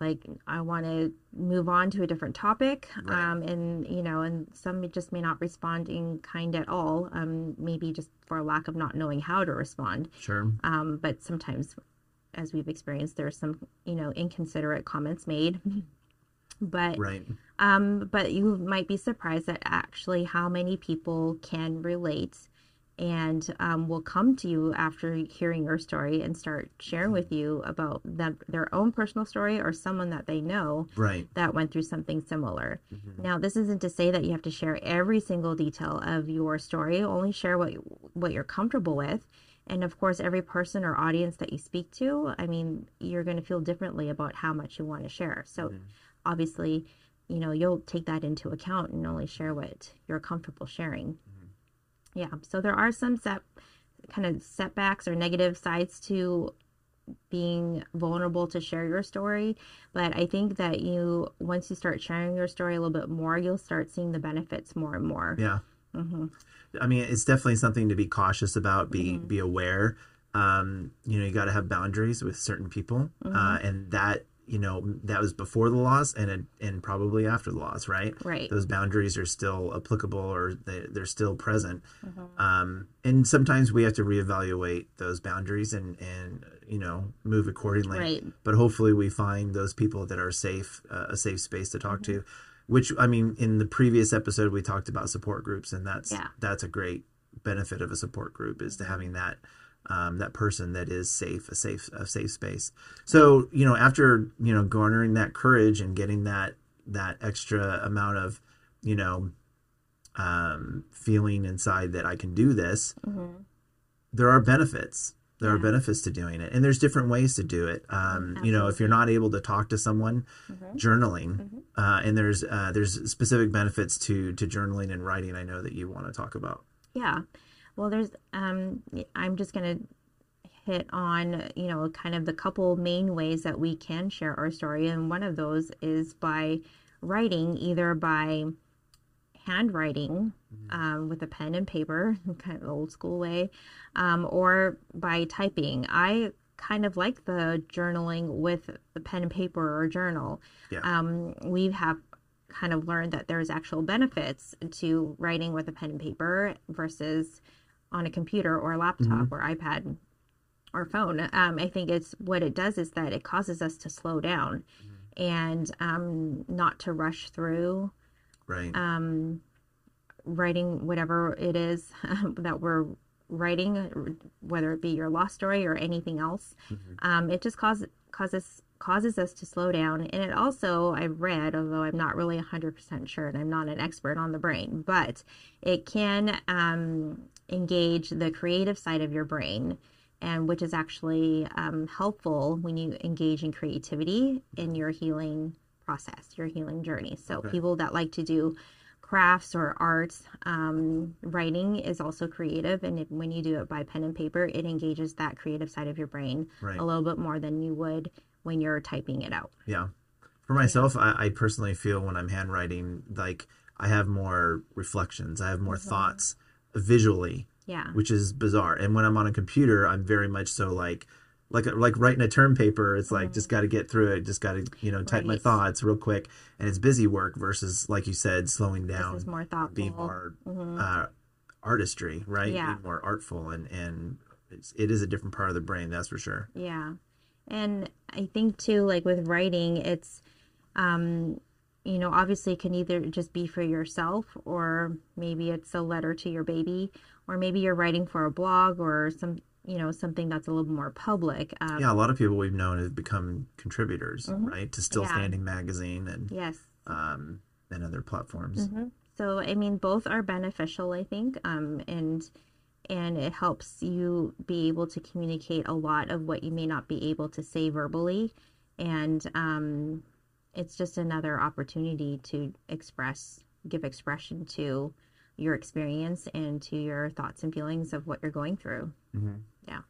like 0.00 0.24
I 0.46 0.60
want 0.60 0.84
to 0.84 1.12
move 1.36 1.68
on 1.68 1.90
to 1.90 2.02
a 2.02 2.06
different 2.06 2.34
topic, 2.34 2.88
right. 3.04 3.18
um, 3.18 3.42
and 3.42 3.86
you 3.86 4.02
know, 4.02 4.22
and 4.22 4.46
some 4.52 4.88
just 4.90 5.12
may 5.12 5.20
not 5.20 5.40
respond 5.40 5.88
in 5.88 6.18
kind 6.18 6.54
at 6.54 6.68
all, 6.68 7.08
um, 7.12 7.54
maybe 7.58 7.92
just 7.92 8.10
for 8.26 8.38
a 8.38 8.42
lack 8.42 8.68
of 8.68 8.76
not 8.76 8.94
knowing 8.94 9.20
how 9.20 9.44
to 9.44 9.52
respond. 9.52 10.08
Sure. 10.18 10.52
Um, 10.62 10.98
but 11.00 11.22
sometimes, 11.22 11.76
as 12.34 12.52
we've 12.52 12.68
experienced, 12.68 13.16
there 13.16 13.26
are 13.26 13.32
some 13.32 13.58
you 13.84 13.94
know 13.94 14.12
inconsiderate 14.12 14.84
comments 14.84 15.26
made. 15.26 15.60
but 16.60 16.98
right. 16.98 17.26
Um, 17.58 18.08
but 18.10 18.32
you 18.32 18.56
might 18.56 18.88
be 18.88 18.96
surprised 18.96 19.48
at 19.48 19.62
actually 19.64 20.24
how 20.24 20.48
many 20.48 20.76
people 20.76 21.38
can 21.42 21.82
relate 21.82 22.48
and 22.98 23.54
um, 23.58 23.88
will 23.88 24.00
come 24.00 24.36
to 24.36 24.48
you 24.48 24.72
after 24.74 25.14
hearing 25.14 25.64
your 25.64 25.78
story 25.78 26.22
and 26.22 26.36
start 26.36 26.70
sharing 26.78 27.10
with 27.10 27.32
you 27.32 27.60
about 27.64 28.00
them, 28.04 28.38
their 28.48 28.72
own 28.74 28.92
personal 28.92 29.26
story 29.26 29.60
or 29.60 29.72
someone 29.72 30.10
that 30.10 30.26
they 30.26 30.40
know 30.40 30.86
right. 30.96 31.26
that 31.34 31.54
went 31.54 31.72
through 31.72 31.82
something 31.82 32.20
similar. 32.20 32.80
Mm-hmm. 32.92 33.22
Now, 33.22 33.38
this 33.38 33.56
isn't 33.56 33.80
to 33.80 33.90
say 33.90 34.10
that 34.10 34.24
you 34.24 34.30
have 34.30 34.42
to 34.42 34.50
share 34.50 34.78
every 34.82 35.18
single 35.18 35.56
detail 35.56 36.00
of 36.04 36.28
your 36.28 36.58
story. 36.58 37.02
Only 37.02 37.32
share 37.32 37.58
what 37.58 37.72
what 38.14 38.32
you're 38.32 38.44
comfortable 38.44 38.94
with. 38.94 39.26
And 39.66 39.82
of 39.82 39.98
course, 39.98 40.20
every 40.20 40.42
person 40.42 40.84
or 40.84 40.96
audience 40.96 41.36
that 41.36 41.50
you 41.50 41.58
speak 41.58 41.90
to, 41.92 42.34
I 42.38 42.46
mean, 42.46 42.86
you're 43.00 43.24
going 43.24 43.38
to 43.38 43.42
feel 43.42 43.60
differently 43.60 44.10
about 44.10 44.34
how 44.36 44.52
much 44.52 44.78
you 44.78 44.84
want 44.84 45.02
to 45.02 45.08
share. 45.08 45.42
So, 45.46 45.68
mm-hmm. 45.68 45.78
obviously, 46.26 46.86
you 47.28 47.38
know, 47.38 47.50
you'll 47.50 47.80
take 47.80 48.06
that 48.06 48.22
into 48.22 48.50
account 48.50 48.92
and 48.92 49.06
only 49.06 49.26
share 49.26 49.54
what 49.54 49.90
you're 50.06 50.20
comfortable 50.20 50.66
sharing 50.66 51.18
yeah 52.14 52.28
so 52.42 52.60
there 52.60 52.74
are 52.74 52.92
some 52.92 53.16
set 53.16 53.42
kind 54.10 54.26
of 54.26 54.42
setbacks 54.42 55.08
or 55.08 55.14
negative 55.14 55.56
sides 55.56 55.98
to 55.98 56.52
being 57.28 57.84
vulnerable 57.94 58.46
to 58.46 58.60
share 58.60 58.86
your 58.86 59.02
story 59.02 59.56
but 59.92 60.16
i 60.16 60.24
think 60.24 60.56
that 60.56 60.80
you 60.80 61.28
once 61.38 61.68
you 61.68 61.76
start 61.76 62.00
sharing 62.00 62.34
your 62.34 62.48
story 62.48 62.76
a 62.76 62.80
little 62.80 62.98
bit 62.98 63.08
more 63.08 63.36
you'll 63.36 63.58
start 63.58 63.90
seeing 63.90 64.12
the 64.12 64.18
benefits 64.18 64.74
more 64.74 64.94
and 64.94 65.06
more 65.06 65.36
yeah 65.38 65.58
mm-hmm. 65.94 66.26
i 66.80 66.86
mean 66.86 67.04
it's 67.04 67.24
definitely 67.24 67.56
something 67.56 67.88
to 67.88 67.94
be 67.94 68.06
cautious 68.06 68.56
about 68.56 68.90
be 68.90 69.12
mm-hmm. 69.12 69.26
be 69.26 69.38
aware 69.38 69.96
um, 70.34 70.90
you 71.04 71.18
know 71.20 71.26
you 71.26 71.30
got 71.30 71.44
to 71.44 71.52
have 71.52 71.68
boundaries 71.68 72.22
with 72.22 72.36
certain 72.36 72.68
people 72.68 73.10
mm-hmm. 73.24 73.36
uh, 73.36 73.58
and 73.58 73.92
that 73.92 74.24
you 74.46 74.58
know 74.58 74.82
that 75.04 75.20
was 75.20 75.32
before 75.32 75.70
the 75.70 75.76
laws 75.76 76.14
and 76.14 76.46
and 76.60 76.82
probably 76.82 77.26
after 77.26 77.50
the 77.50 77.58
laws 77.58 77.88
right 77.88 78.14
right 78.24 78.50
those 78.50 78.66
boundaries 78.66 79.16
are 79.16 79.26
still 79.26 79.74
applicable 79.74 80.18
or 80.18 80.54
they, 80.66 80.84
they're 80.90 81.06
still 81.06 81.34
present 81.34 81.82
mm-hmm. 82.04 82.42
um, 82.42 82.86
and 83.04 83.26
sometimes 83.26 83.72
we 83.72 83.82
have 83.82 83.94
to 83.94 84.04
reevaluate 84.04 84.86
those 84.98 85.20
boundaries 85.20 85.72
and 85.72 86.00
and 86.00 86.44
you 86.66 86.78
know 86.78 87.12
move 87.24 87.48
accordingly 87.48 87.98
right. 87.98 88.24
but 88.42 88.54
hopefully 88.54 88.92
we 88.92 89.08
find 89.08 89.54
those 89.54 89.72
people 89.72 90.06
that 90.06 90.18
are 90.18 90.32
safe 90.32 90.82
uh, 90.90 91.06
a 91.08 91.16
safe 91.16 91.40
space 91.40 91.70
to 91.70 91.78
talk 91.78 92.00
mm-hmm. 92.00 92.18
to 92.18 92.24
which 92.66 92.92
i 92.98 93.06
mean 93.06 93.34
in 93.38 93.58
the 93.58 93.66
previous 93.66 94.12
episode 94.12 94.52
we 94.52 94.62
talked 94.62 94.88
about 94.88 95.08
support 95.08 95.44
groups 95.44 95.72
and 95.72 95.86
that's 95.86 96.12
yeah. 96.12 96.28
that's 96.38 96.62
a 96.62 96.68
great 96.68 97.04
benefit 97.42 97.82
of 97.82 97.90
a 97.90 97.96
support 97.96 98.32
group 98.32 98.62
is 98.62 98.76
to 98.76 98.84
having 98.84 99.12
that 99.12 99.36
um, 99.90 100.18
that 100.18 100.32
person 100.32 100.72
that 100.72 100.88
is 100.88 101.10
safe, 101.10 101.48
a 101.48 101.54
safe, 101.54 101.88
a 101.92 102.06
safe 102.06 102.30
space. 102.30 102.72
So 103.04 103.48
you 103.52 103.64
know, 103.64 103.76
after 103.76 104.30
you 104.40 104.54
know 104.54 104.64
garnering 104.64 105.14
that 105.14 105.34
courage 105.34 105.80
and 105.80 105.94
getting 105.96 106.24
that 106.24 106.54
that 106.86 107.16
extra 107.20 107.80
amount 107.82 108.18
of 108.18 108.40
you 108.82 108.94
know 108.94 109.30
um, 110.16 110.84
feeling 110.90 111.44
inside 111.44 111.92
that 111.92 112.06
I 112.06 112.16
can 112.16 112.34
do 112.34 112.52
this, 112.52 112.94
mm-hmm. 113.06 113.42
there 114.12 114.30
are 114.30 114.40
benefits. 114.40 115.14
There 115.40 115.50
yeah. 115.50 115.56
are 115.56 115.58
benefits 115.58 116.00
to 116.02 116.10
doing 116.10 116.40
it, 116.40 116.52
and 116.52 116.64
there's 116.64 116.78
different 116.78 117.08
ways 117.08 117.34
to 117.34 117.42
do 117.42 117.66
it. 117.66 117.84
Um, 117.90 118.38
you 118.44 118.52
know, 118.52 118.68
if 118.68 118.78
you're 118.78 118.88
not 118.88 119.10
able 119.10 119.30
to 119.32 119.40
talk 119.40 119.68
to 119.70 119.78
someone, 119.78 120.24
mm-hmm. 120.50 120.76
journaling, 120.76 121.36
mm-hmm. 121.36 121.58
Uh, 121.76 122.00
and 122.04 122.16
there's 122.16 122.44
uh, 122.44 122.70
there's 122.72 123.10
specific 123.10 123.50
benefits 123.50 123.98
to 123.98 124.32
to 124.34 124.46
journaling 124.46 124.92
and 124.92 125.04
writing. 125.04 125.34
I 125.34 125.42
know 125.42 125.60
that 125.60 125.72
you 125.72 125.90
want 125.90 126.06
to 126.06 126.12
talk 126.12 126.34
about. 126.34 126.64
Yeah, 126.94 127.22
well, 127.76 127.90
there's, 127.90 128.10
um, 128.32 128.82
I'm 129.14 129.36
just 129.36 129.52
going 129.52 129.78
to 129.78 129.86
hit 130.64 130.86
on, 130.92 131.50
you 131.56 131.66
know, 131.66 131.88
kind 131.90 132.14
of 132.14 132.24
the 132.24 132.32
couple 132.32 132.76
main 132.76 133.14
ways 133.14 133.42
that 133.42 133.58
we 133.58 133.76
can 133.76 134.08
share 134.08 134.38
our 134.38 134.50
story. 134.50 134.88
And 134.88 135.10
one 135.10 135.22
of 135.22 135.36
those 135.36 135.70
is 135.82 136.14
by 136.14 136.60
writing, 137.00 137.56
either 137.58 137.94
by 137.94 138.44
handwriting 139.46 140.32
mm-hmm. 140.54 140.80
um, 140.80 141.08
with 141.08 141.22
a 141.22 141.26
pen 141.26 141.54
and 141.54 141.66
paper, 141.66 142.16
kind 142.38 142.62
of 142.62 142.68
old 142.68 142.90
school 142.90 143.18
way, 143.18 143.50
um, 143.96 144.26
or 144.30 144.78
by 144.94 145.24
typing. 145.24 145.86
I 145.88 146.30
kind 146.56 146.86
of 146.86 146.96
like 146.96 147.24
the 147.24 147.62
journaling 147.72 148.28
with 148.28 148.70
the 148.94 149.00
pen 149.00 149.22
and 149.22 149.30
paper 149.30 149.80
or 149.80 149.88
journal. 149.88 150.40
Yeah. 150.70 150.80
Um, 150.82 151.34
we 151.44 151.70
have 151.72 151.98
kind 152.48 152.72
of 152.72 152.86
learned 152.86 153.12
that 153.12 153.26
there's 153.26 153.50
actual 153.50 153.82
benefits 153.82 154.54
to 154.70 155.16
writing 155.18 155.52
with 155.52 155.68
a 155.68 155.72
pen 155.72 155.90
and 155.90 156.00
paper 156.00 156.54
versus 156.68 157.42
on 157.94 158.04
a 158.06 158.10
computer 158.10 158.58
or 158.58 158.72
a 158.72 158.78
laptop 158.78 159.08
mm-hmm. 159.08 159.34
or 159.34 159.40
iPad 159.40 159.96
or 160.74 160.84
phone. 160.84 161.20
Um, 161.32 161.58
I 161.58 161.68
think 161.68 161.88
it's 161.88 162.12
what 162.18 162.42
it 162.42 162.54
does 162.54 162.76
is 162.76 162.90
that 162.90 163.12
it 163.12 163.22
causes 163.22 163.62
us 163.62 163.78
to 163.78 163.88
slow 163.88 164.20
down 164.20 164.64
mm-hmm. 164.82 165.22
and 165.22 165.70
um, 165.80 166.44
not 166.48 166.78
to 166.80 166.92
rush 166.92 167.30
through. 167.30 167.90
Right. 168.46 168.74
Um, 168.74 169.40
writing 170.24 170.86
whatever 170.86 171.34
it 171.34 171.56
is 171.56 171.90
that 172.38 172.60
we're 172.60 172.86
writing, 173.28 174.18
whether 174.40 174.72
it 174.72 174.82
be 174.82 174.90
your 174.90 175.08
lost 175.08 175.36
story 175.36 175.64
or 175.64 175.74
anything 175.76 176.18
else, 176.18 176.56
um, 177.02 177.30
it 177.30 177.40
just 177.40 177.56
causes 177.56 177.86
causes 178.10 178.62
causes 178.84 179.18
us 179.18 179.32
to 179.32 179.46
slow 179.46 179.72
down. 179.72 180.02
And 180.02 180.22
it 180.22 180.32
also, 180.32 180.92
I've 180.92 181.20
read, 181.20 181.54
although 181.54 181.82
I'm 181.82 181.96
not 181.96 182.16
really 182.16 182.38
100% 182.38 183.08
sure 183.08 183.28
and 183.28 183.38
I'm 183.38 183.48
not 183.48 183.68
an 183.68 183.80
expert 183.80 184.18
on 184.18 184.32
the 184.32 184.38
brain, 184.38 184.82
but 184.86 185.22
it 185.62 185.86
can 185.86 186.38
um, 186.48 187.22
engage 187.48 188.10
the 188.10 188.30
creative 188.30 188.78
side 188.78 189.00
of 189.00 189.12
your 189.12 189.24
brain. 189.24 189.78
And 190.22 190.48
which 190.48 190.62
is 190.62 190.72
actually 190.72 191.46
um, 191.54 191.86
helpful 191.86 192.56
when 192.62 192.78
you 192.78 192.96
engage 193.04 193.42
in 193.42 193.52
creativity 193.52 194.42
in 194.56 194.74
your 194.74 194.88
healing 194.88 195.54
process, 195.84 196.30
your 196.36 196.46
healing 196.46 196.82
journey. 196.82 197.18
So, 197.22 197.42
people 197.50 197.76
that 197.76 197.92
like 197.92 198.10
to 198.12 198.22
do 198.22 198.56
crafts 199.02 199.54
or 199.54 199.76
arts, 199.78 200.22
um, 200.46 201.14
writing 201.22 201.76
is 201.76 202.00
also 202.00 202.26
creative. 202.26 202.84
And 202.84 203.00
if, 203.00 203.10
when 203.10 203.32
you 203.32 203.42
do 203.42 203.60
it 203.60 203.68
by 203.68 203.82
pen 203.82 204.02
and 204.02 204.14
paper, 204.14 204.46
it 204.46 204.64
engages 204.64 205.12
that 205.14 205.36
creative 205.36 205.70
side 205.70 205.88
of 205.88 205.98
your 205.98 206.06
brain 206.06 206.46
Right. 206.62 206.78
a 206.78 206.84
little 206.84 207.02
bit 207.02 207.18
more 207.18 207.38
than 207.38 207.60
you 207.60 207.74
would 207.74 208.10
when 208.44 208.60
you're 208.60 208.80
typing 208.80 209.22
it 209.22 209.32
out. 209.32 209.50
Yeah. 209.66 209.88
For 210.46 210.54
myself, 210.54 210.96
I, 210.96 211.14
I 211.18 211.28
personally 211.30 211.74
feel 211.74 212.00
when 212.00 212.16
I'm 212.16 212.28
handwriting, 212.28 213.02
like 213.14 213.48
I 213.78 213.88
have 213.88 214.06
more 214.06 214.62
reflections, 214.74 215.40
I 215.40 215.50
have 215.50 215.60
more 215.60 215.74
mm-hmm. 215.74 215.88
thoughts 215.88 216.36
visually, 216.74 217.48
Yeah. 217.66 217.88
which 217.92 218.10
is 218.10 218.32
bizarre. 218.32 218.74
And 218.74 218.94
when 218.94 219.04
I'm 219.04 219.16
on 219.16 219.26
a 219.26 219.32
computer, 219.32 219.86
I'm 219.88 220.04
very 220.04 220.28
much 220.28 220.48
so 220.48 220.72
like, 220.72 221.06
like 221.50 221.66
like 221.66 221.96
writing 221.98 222.22
a 222.22 222.28
term 222.28 222.56
paper. 222.56 222.96
It's 222.96 223.10
like 223.10 223.26
mm-hmm. 223.26 223.34
just 223.34 223.48
got 223.48 223.60
to 223.60 223.68
get 223.68 223.90
through 223.90 224.12
it. 224.12 224.22
Just 224.22 224.40
got 224.40 224.54
to 224.54 224.66
you 224.80 224.90
know 224.90 225.04
type 225.04 225.24
my 225.24 225.36
thoughts 225.36 225.82
real 225.82 225.96
quick, 225.96 226.28
and 226.58 226.68
it's 226.68 226.78
busy 226.78 227.06
work 227.06 227.36
versus 227.36 227.88
like 227.88 228.06
you 228.06 228.12
said, 228.12 228.48
slowing 228.50 228.86
This 228.86 228.96
down, 228.96 229.16
is 229.16 229.26
more 229.26 229.44
thoughtful. 229.44 229.74
being 229.74 229.94
more 229.94 230.34
mm-hmm. 230.46 230.78
uh, 230.80 231.06
artistry, 231.62 232.24
right? 232.26 232.52
Yeah. 232.52 232.72
Being 232.74 232.82
more 232.82 233.04
artful, 233.04 233.50
and 233.50 233.70
and 233.70 234.18
it's, 234.50 234.72
it 234.76 234.90
is 234.90 235.02
a 235.02 235.06
different 235.06 235.34
part 235.34 235.48
of 235.48 235.54
the 235.54 235.60
brain, 235.60 235.90
that's 235.90 236.08
for 236.08 236.18
sure. 236.18 236.48
Yeah. 236.54 236.94
And 237.48 237.90
I 238.10 238.26
think 238.32 238.56
too, 238.56 238.82
like 238.86 239.04
with 239.04 239.26
writing, 239.28 239.76
it's, 239.78 240.22
um, 240.76 241.40
you 241.84 241.98
know, 241.98 242.10
obviously 242.12 242.54
it 242.54 242.58
can 242.60 242.74
either 242.74 243.00
just 243.00 243.32
be 243.32 243.46
for 243.46 243.62
yourself 243.62 244.24
or 244.44 244.96
maybe 245.16 245.50
it's 245.50 245.74
a 245.74 245.82
letter 245.82 246.14
to 246.14 246.30
your 246.30 246.44
baby 246.44 246.90
or 247.28 247.36
maybe 247.36 247.60
you're 247.60 247.74
writing 247.74 248.06
for 248.06 248.24
a 248.24 248.30
blog 248.30 248.80
or 248.80 249.10
some, 249.10 249.38
you 249.66 249.76
know, 249.78 249.90
something 249.90 250.28
that's 250.28 250.48
a 250.48 250.50
little 250.52 250.72
more 250.72 250.90
public. 250.90 251.54
Um, 251.60 251.78
Yeah, 251.80 251.92
a 251.92 251.94
lot 251.94 252.10
of 252.10 252.16
people 252.16 252.36
we've 252.36 252.52
known 252.54 252.78
have 252.82 252.94
become 252.94 253.46
contributors, 253.56 254.30
right, 254.32 254.70
to 254.72 254.80
Still 254.80 255.02
Mm-hmm. 255.02 255.10
Yeah. 255.10 255.16
Standing 255.18 255.44
magazine 255.44 256.08
and 256.08 256.30
Yes. 256.30 256.56
um, 256.86 257.40
and 257.70 257.84
other 257.84 258.00
platforms. 258.02 258.68
So 259.16 259.38
I 259.38 259.54
mean, 259.54 259.76
both 259.76 260.06
are 260.06 260.22
beneficial, 260.22 260.92
I 260.92 261.04
think, 261.04 261.38
um, 261.44 261.82
and 261.86 262.28
and 262.90 263.16
it 263.16 263.32
helps 263.32 263.82
you 263.82 264.34
be 264.46 264.68
able 264.68 264.86
to 264.88 265.00
communicate 265.00 265.66
a 265.66 265.74
lot 265.74 266.10
of 266.10 266.22
what 266.22 266.42
you 266.44 266.50
may 266.50 266.66
not 266.66 266.88
be 266.88 267.10
able 267.10 267.28
to 267.30 267.42
say 267.42 267.68
verbally, 267.70 268.32
and 268.78 269.24
um, 269.34 270.02
it's 270.54 270.76
just 270.76 270.98
another 270.98 271.40
opportunity 271.40 272.18
to 272.24 272.52
express, 272.68 273.40
give 273.68 273.84
expression 273.84 274.44
to 274.46 274.92
your 275.36 275.54
experience 275.54 276.28
and 276.34 276.62
to 276.62 276.76
your 276.76 277.10
thoughts 277.10 277.42
and 277.42 277.52
feelings 277.52 277.92
of 277.92 278.06
what 278.06 278.20
you're 278.22 278.30
going 278.30 278.56
through. 278.56 278.92
Yeah. 279.66 279.80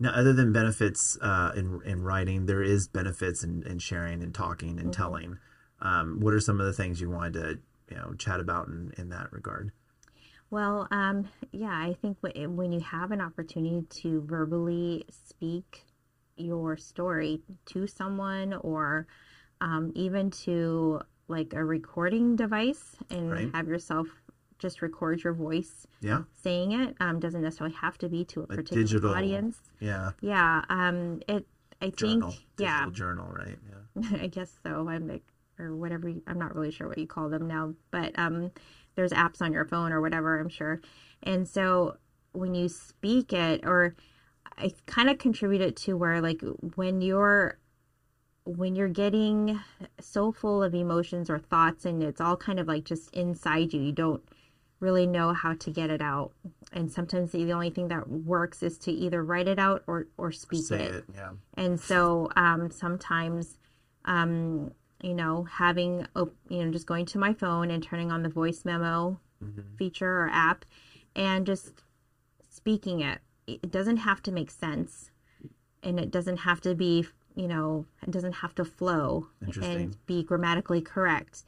Now, 0.00 0.10
other 0.10 0.32
than 0.32 0.52
benefits 0.52 1.18
uh, 1.20 1.52
in 1.56 1.80
in 1.84 2.02
writing, 2.02 2.46
there 2.46 2.62
is 2.62 2.86
benefits 2.86 3.42
in, 3.42 3.62
in 3.66 3.78
sharing 3.78 4.22
and 4.22 4.34
talking 4.34 4.78
and 4.78 4.90
Mm-hmm. 4.90 5.02
telling. 5.02 5.38
Um, 5.80 6.20
what 6.20 6.34
are 6.34 6.40
some 6.40 6.60
of 6.60 6.66
the 6.66 6.72
things 6.72 7.00
you 7.00 7.08
wanted 7.10 7.32
to 7.34 7.58
you 7.90 7.96
know 7.96 8.14
chat 8.14 8.40
about 8.40 8.68
in, 8.68 8.92
in 8.98 9.08
that 9.08 9.32
regard? 9.32 9.72
Well, 10.50 10.88
um, 10.90 11.28
yeah, 11.52 11.70
I 11.72 11.94
think 12.00 12.18
wh- 12.22 12.56
when 12.56 12.72
you 12.72 12.80
have 12.80 13.10
an 13.10 13.20
opportunity 13.20 13.82
to 14.02 14.22
verbally 14.22 15.04
speak 15.10 15.84
your 16.36 16.76
story 16.76 17.40
to 17.66 17.86
someone 17.86 18.54
or 18.54 19.06
um, 19.60 19.92
even 19.94 20.30
to 20.30 21.00
like 21.26 21.52
a 21.52 21.62
recording 21.64 22.36
device 22.36 22.96
and 23.10 23.30
Right. 23.30 23.50
have 23.54 23.68
yourself 23.68 24.06
just 24.58 24.80
record 24.82 25.22
your 25.22 25.34
voice 25.34 25.86
Yeah, 26.00 26.22
saying 26.32 26.72
it 26.72 26.96
um, 27.00 27.20
doesn't 27.20 27.42
necessarily 27.42 27.76
have 27.76 27.98
to 27.98 28.08
be 28.08 28.24
to 28.26 28.42
a 28.42 28.46
particular 28.46 28.82
digital 28.82 29.14
audience. 29.14 29.60
yeah. 29.80 30.12
Yeah, 30.20 30.64
um, 30.68 31.20
it. 31.28 31.46
I 31.80 31.90
Journal, 31.90 32.30
think, 32.30 32.42
yeah, 32.58 32.86
digital 32.86 32.90
journal, 32.90 33.32
right? 33.32 33.58
Yeah. 33.68 34.18
I 34.22 34.26
guess 34.26 34.58
so. 34.64 34.88
I'm 34.88 35.06
like, 35.06 35.22
or 35.60 35.76
whatever. 35.76 36.08
You, 36.08 36.22
I'm 36.26 36.38
not 36.38 36.54
really 36.56 36.72
sure 36.72 36.88
what 36.88 36.98
you 36.98 37.06
call 37.06 37.28
them 37.28 37.46
now, 37.46 37.74
but 37.92 38.18
um, 38.18 38.50
there's 38.98 39.12
apps 39.12 39.40
on 39.40 39.52
your 39.52 39.64
phone 39.64 39.92
or 39.92 40.00
whatever. 40.00 40.40
I'm 40.40 40.48
sure. 40.48 40.80
And 41.22 41.46
so 41.46 41.98
when 42.32 42.56
you 42.56 42.68
speak 42.68 43.32
it, 43.32 43.64
or 43.64 43.94
I 44.56 44.72
kind 44.86 45.08
of 45.08 45.18
contribute 45.18 45.60
it 45.60 45.76
to 45.76 45.96
where 45.96 46.20
like 46.20 46.42
when 46.74 47.00
you're 47.00 47.58
when 48.44 48.74
you're 48.74 48.88
getting 48.88 49.60
so 50.00 50.32
full 50.32 50.64
of 50.64 50.74
emotions 50.74 51.30
or 51.30 51.38
thoughts 51.38 51.84
and 51.84 52.02
it's 52.02 52.20
all 52.20 52.36
kind 52.36 52.58
of 52.58 52.66
like 52.66 52.82
just 52.84 53.14
inside 53.14 53.72
you 53.74 53.80
you 53.82 53.92
don't 53.92 54.22
really 54.80 55.06
know 55.06 55.34
how 55.34 55.52
to 55.52 55.70
get 55.70 55.90
it 55.90 56.00
out 56.00 56.32
and 56.72 56.90
sometimes 56.90 57.30
the 57.32 57.52
only 57.52 57.68
thing 57.68 57.88
that 57.88 58.08
works 58.08 58.62
is 58.62 58.78
to 58.78 58.90
either 58.90 59.22
write 59.22 59.46
it 59.46 59.58
out 59.58 59.82
or 59.86 60.06
or 60.16 60.32
speak 60.32 60.64
Say 60.64 60.82
it 60.82 60.94
it. 60.94 61.04
Yeah. 61.14 61.32
and 61.54 61.78
so 61.78 62.30
um, 62.36 62.70
sometimes 62.70 63.58
um, 64.06 64.72
you 65.02 65.14
know 65.14 65.44
having 65.44 66.06
you 66.48 66.64
know 66.64 66.70
just 66.72 66.86
going 66.86 67.06
to 67.06 67.18
my 67.18 67.32
phone 67.32 67.70
and 67.70 67.82
turning 67.82 68.10
on 68.10 68.22
the 68.22 68.28
voice 68.28 68.64
memo 68.64 69.18
feature 69.76 70.22
or 70.22 70.28
app 70.32 70.64
and 71.14 71.46
just 71.46 71.82
speaking 72.48 73.00
it. 73.00 73.20
It 73.46 73.70
doesn't 73.70 73.98
have 73.98 74.22
to 74.24 74.32
make 74.32 74.50
sense 74.50 75.10
and 75.82 75.98
it 76.00 76.10
doesn't 76.10 76.38
have 76.38 76.60
to 76.62 76.74
be 76.74 77.06
you 77.36 77.46
know 77.48 77.86
it 78.02 78.10
doesn't 78.10 78.32
have 78.34 78.54
to 78.56 78.64
flow 78.64 79.28
and 79.64 80.06
be 80.06 80.22
grammatically 80.24 80.80
correct. 80.80 81.44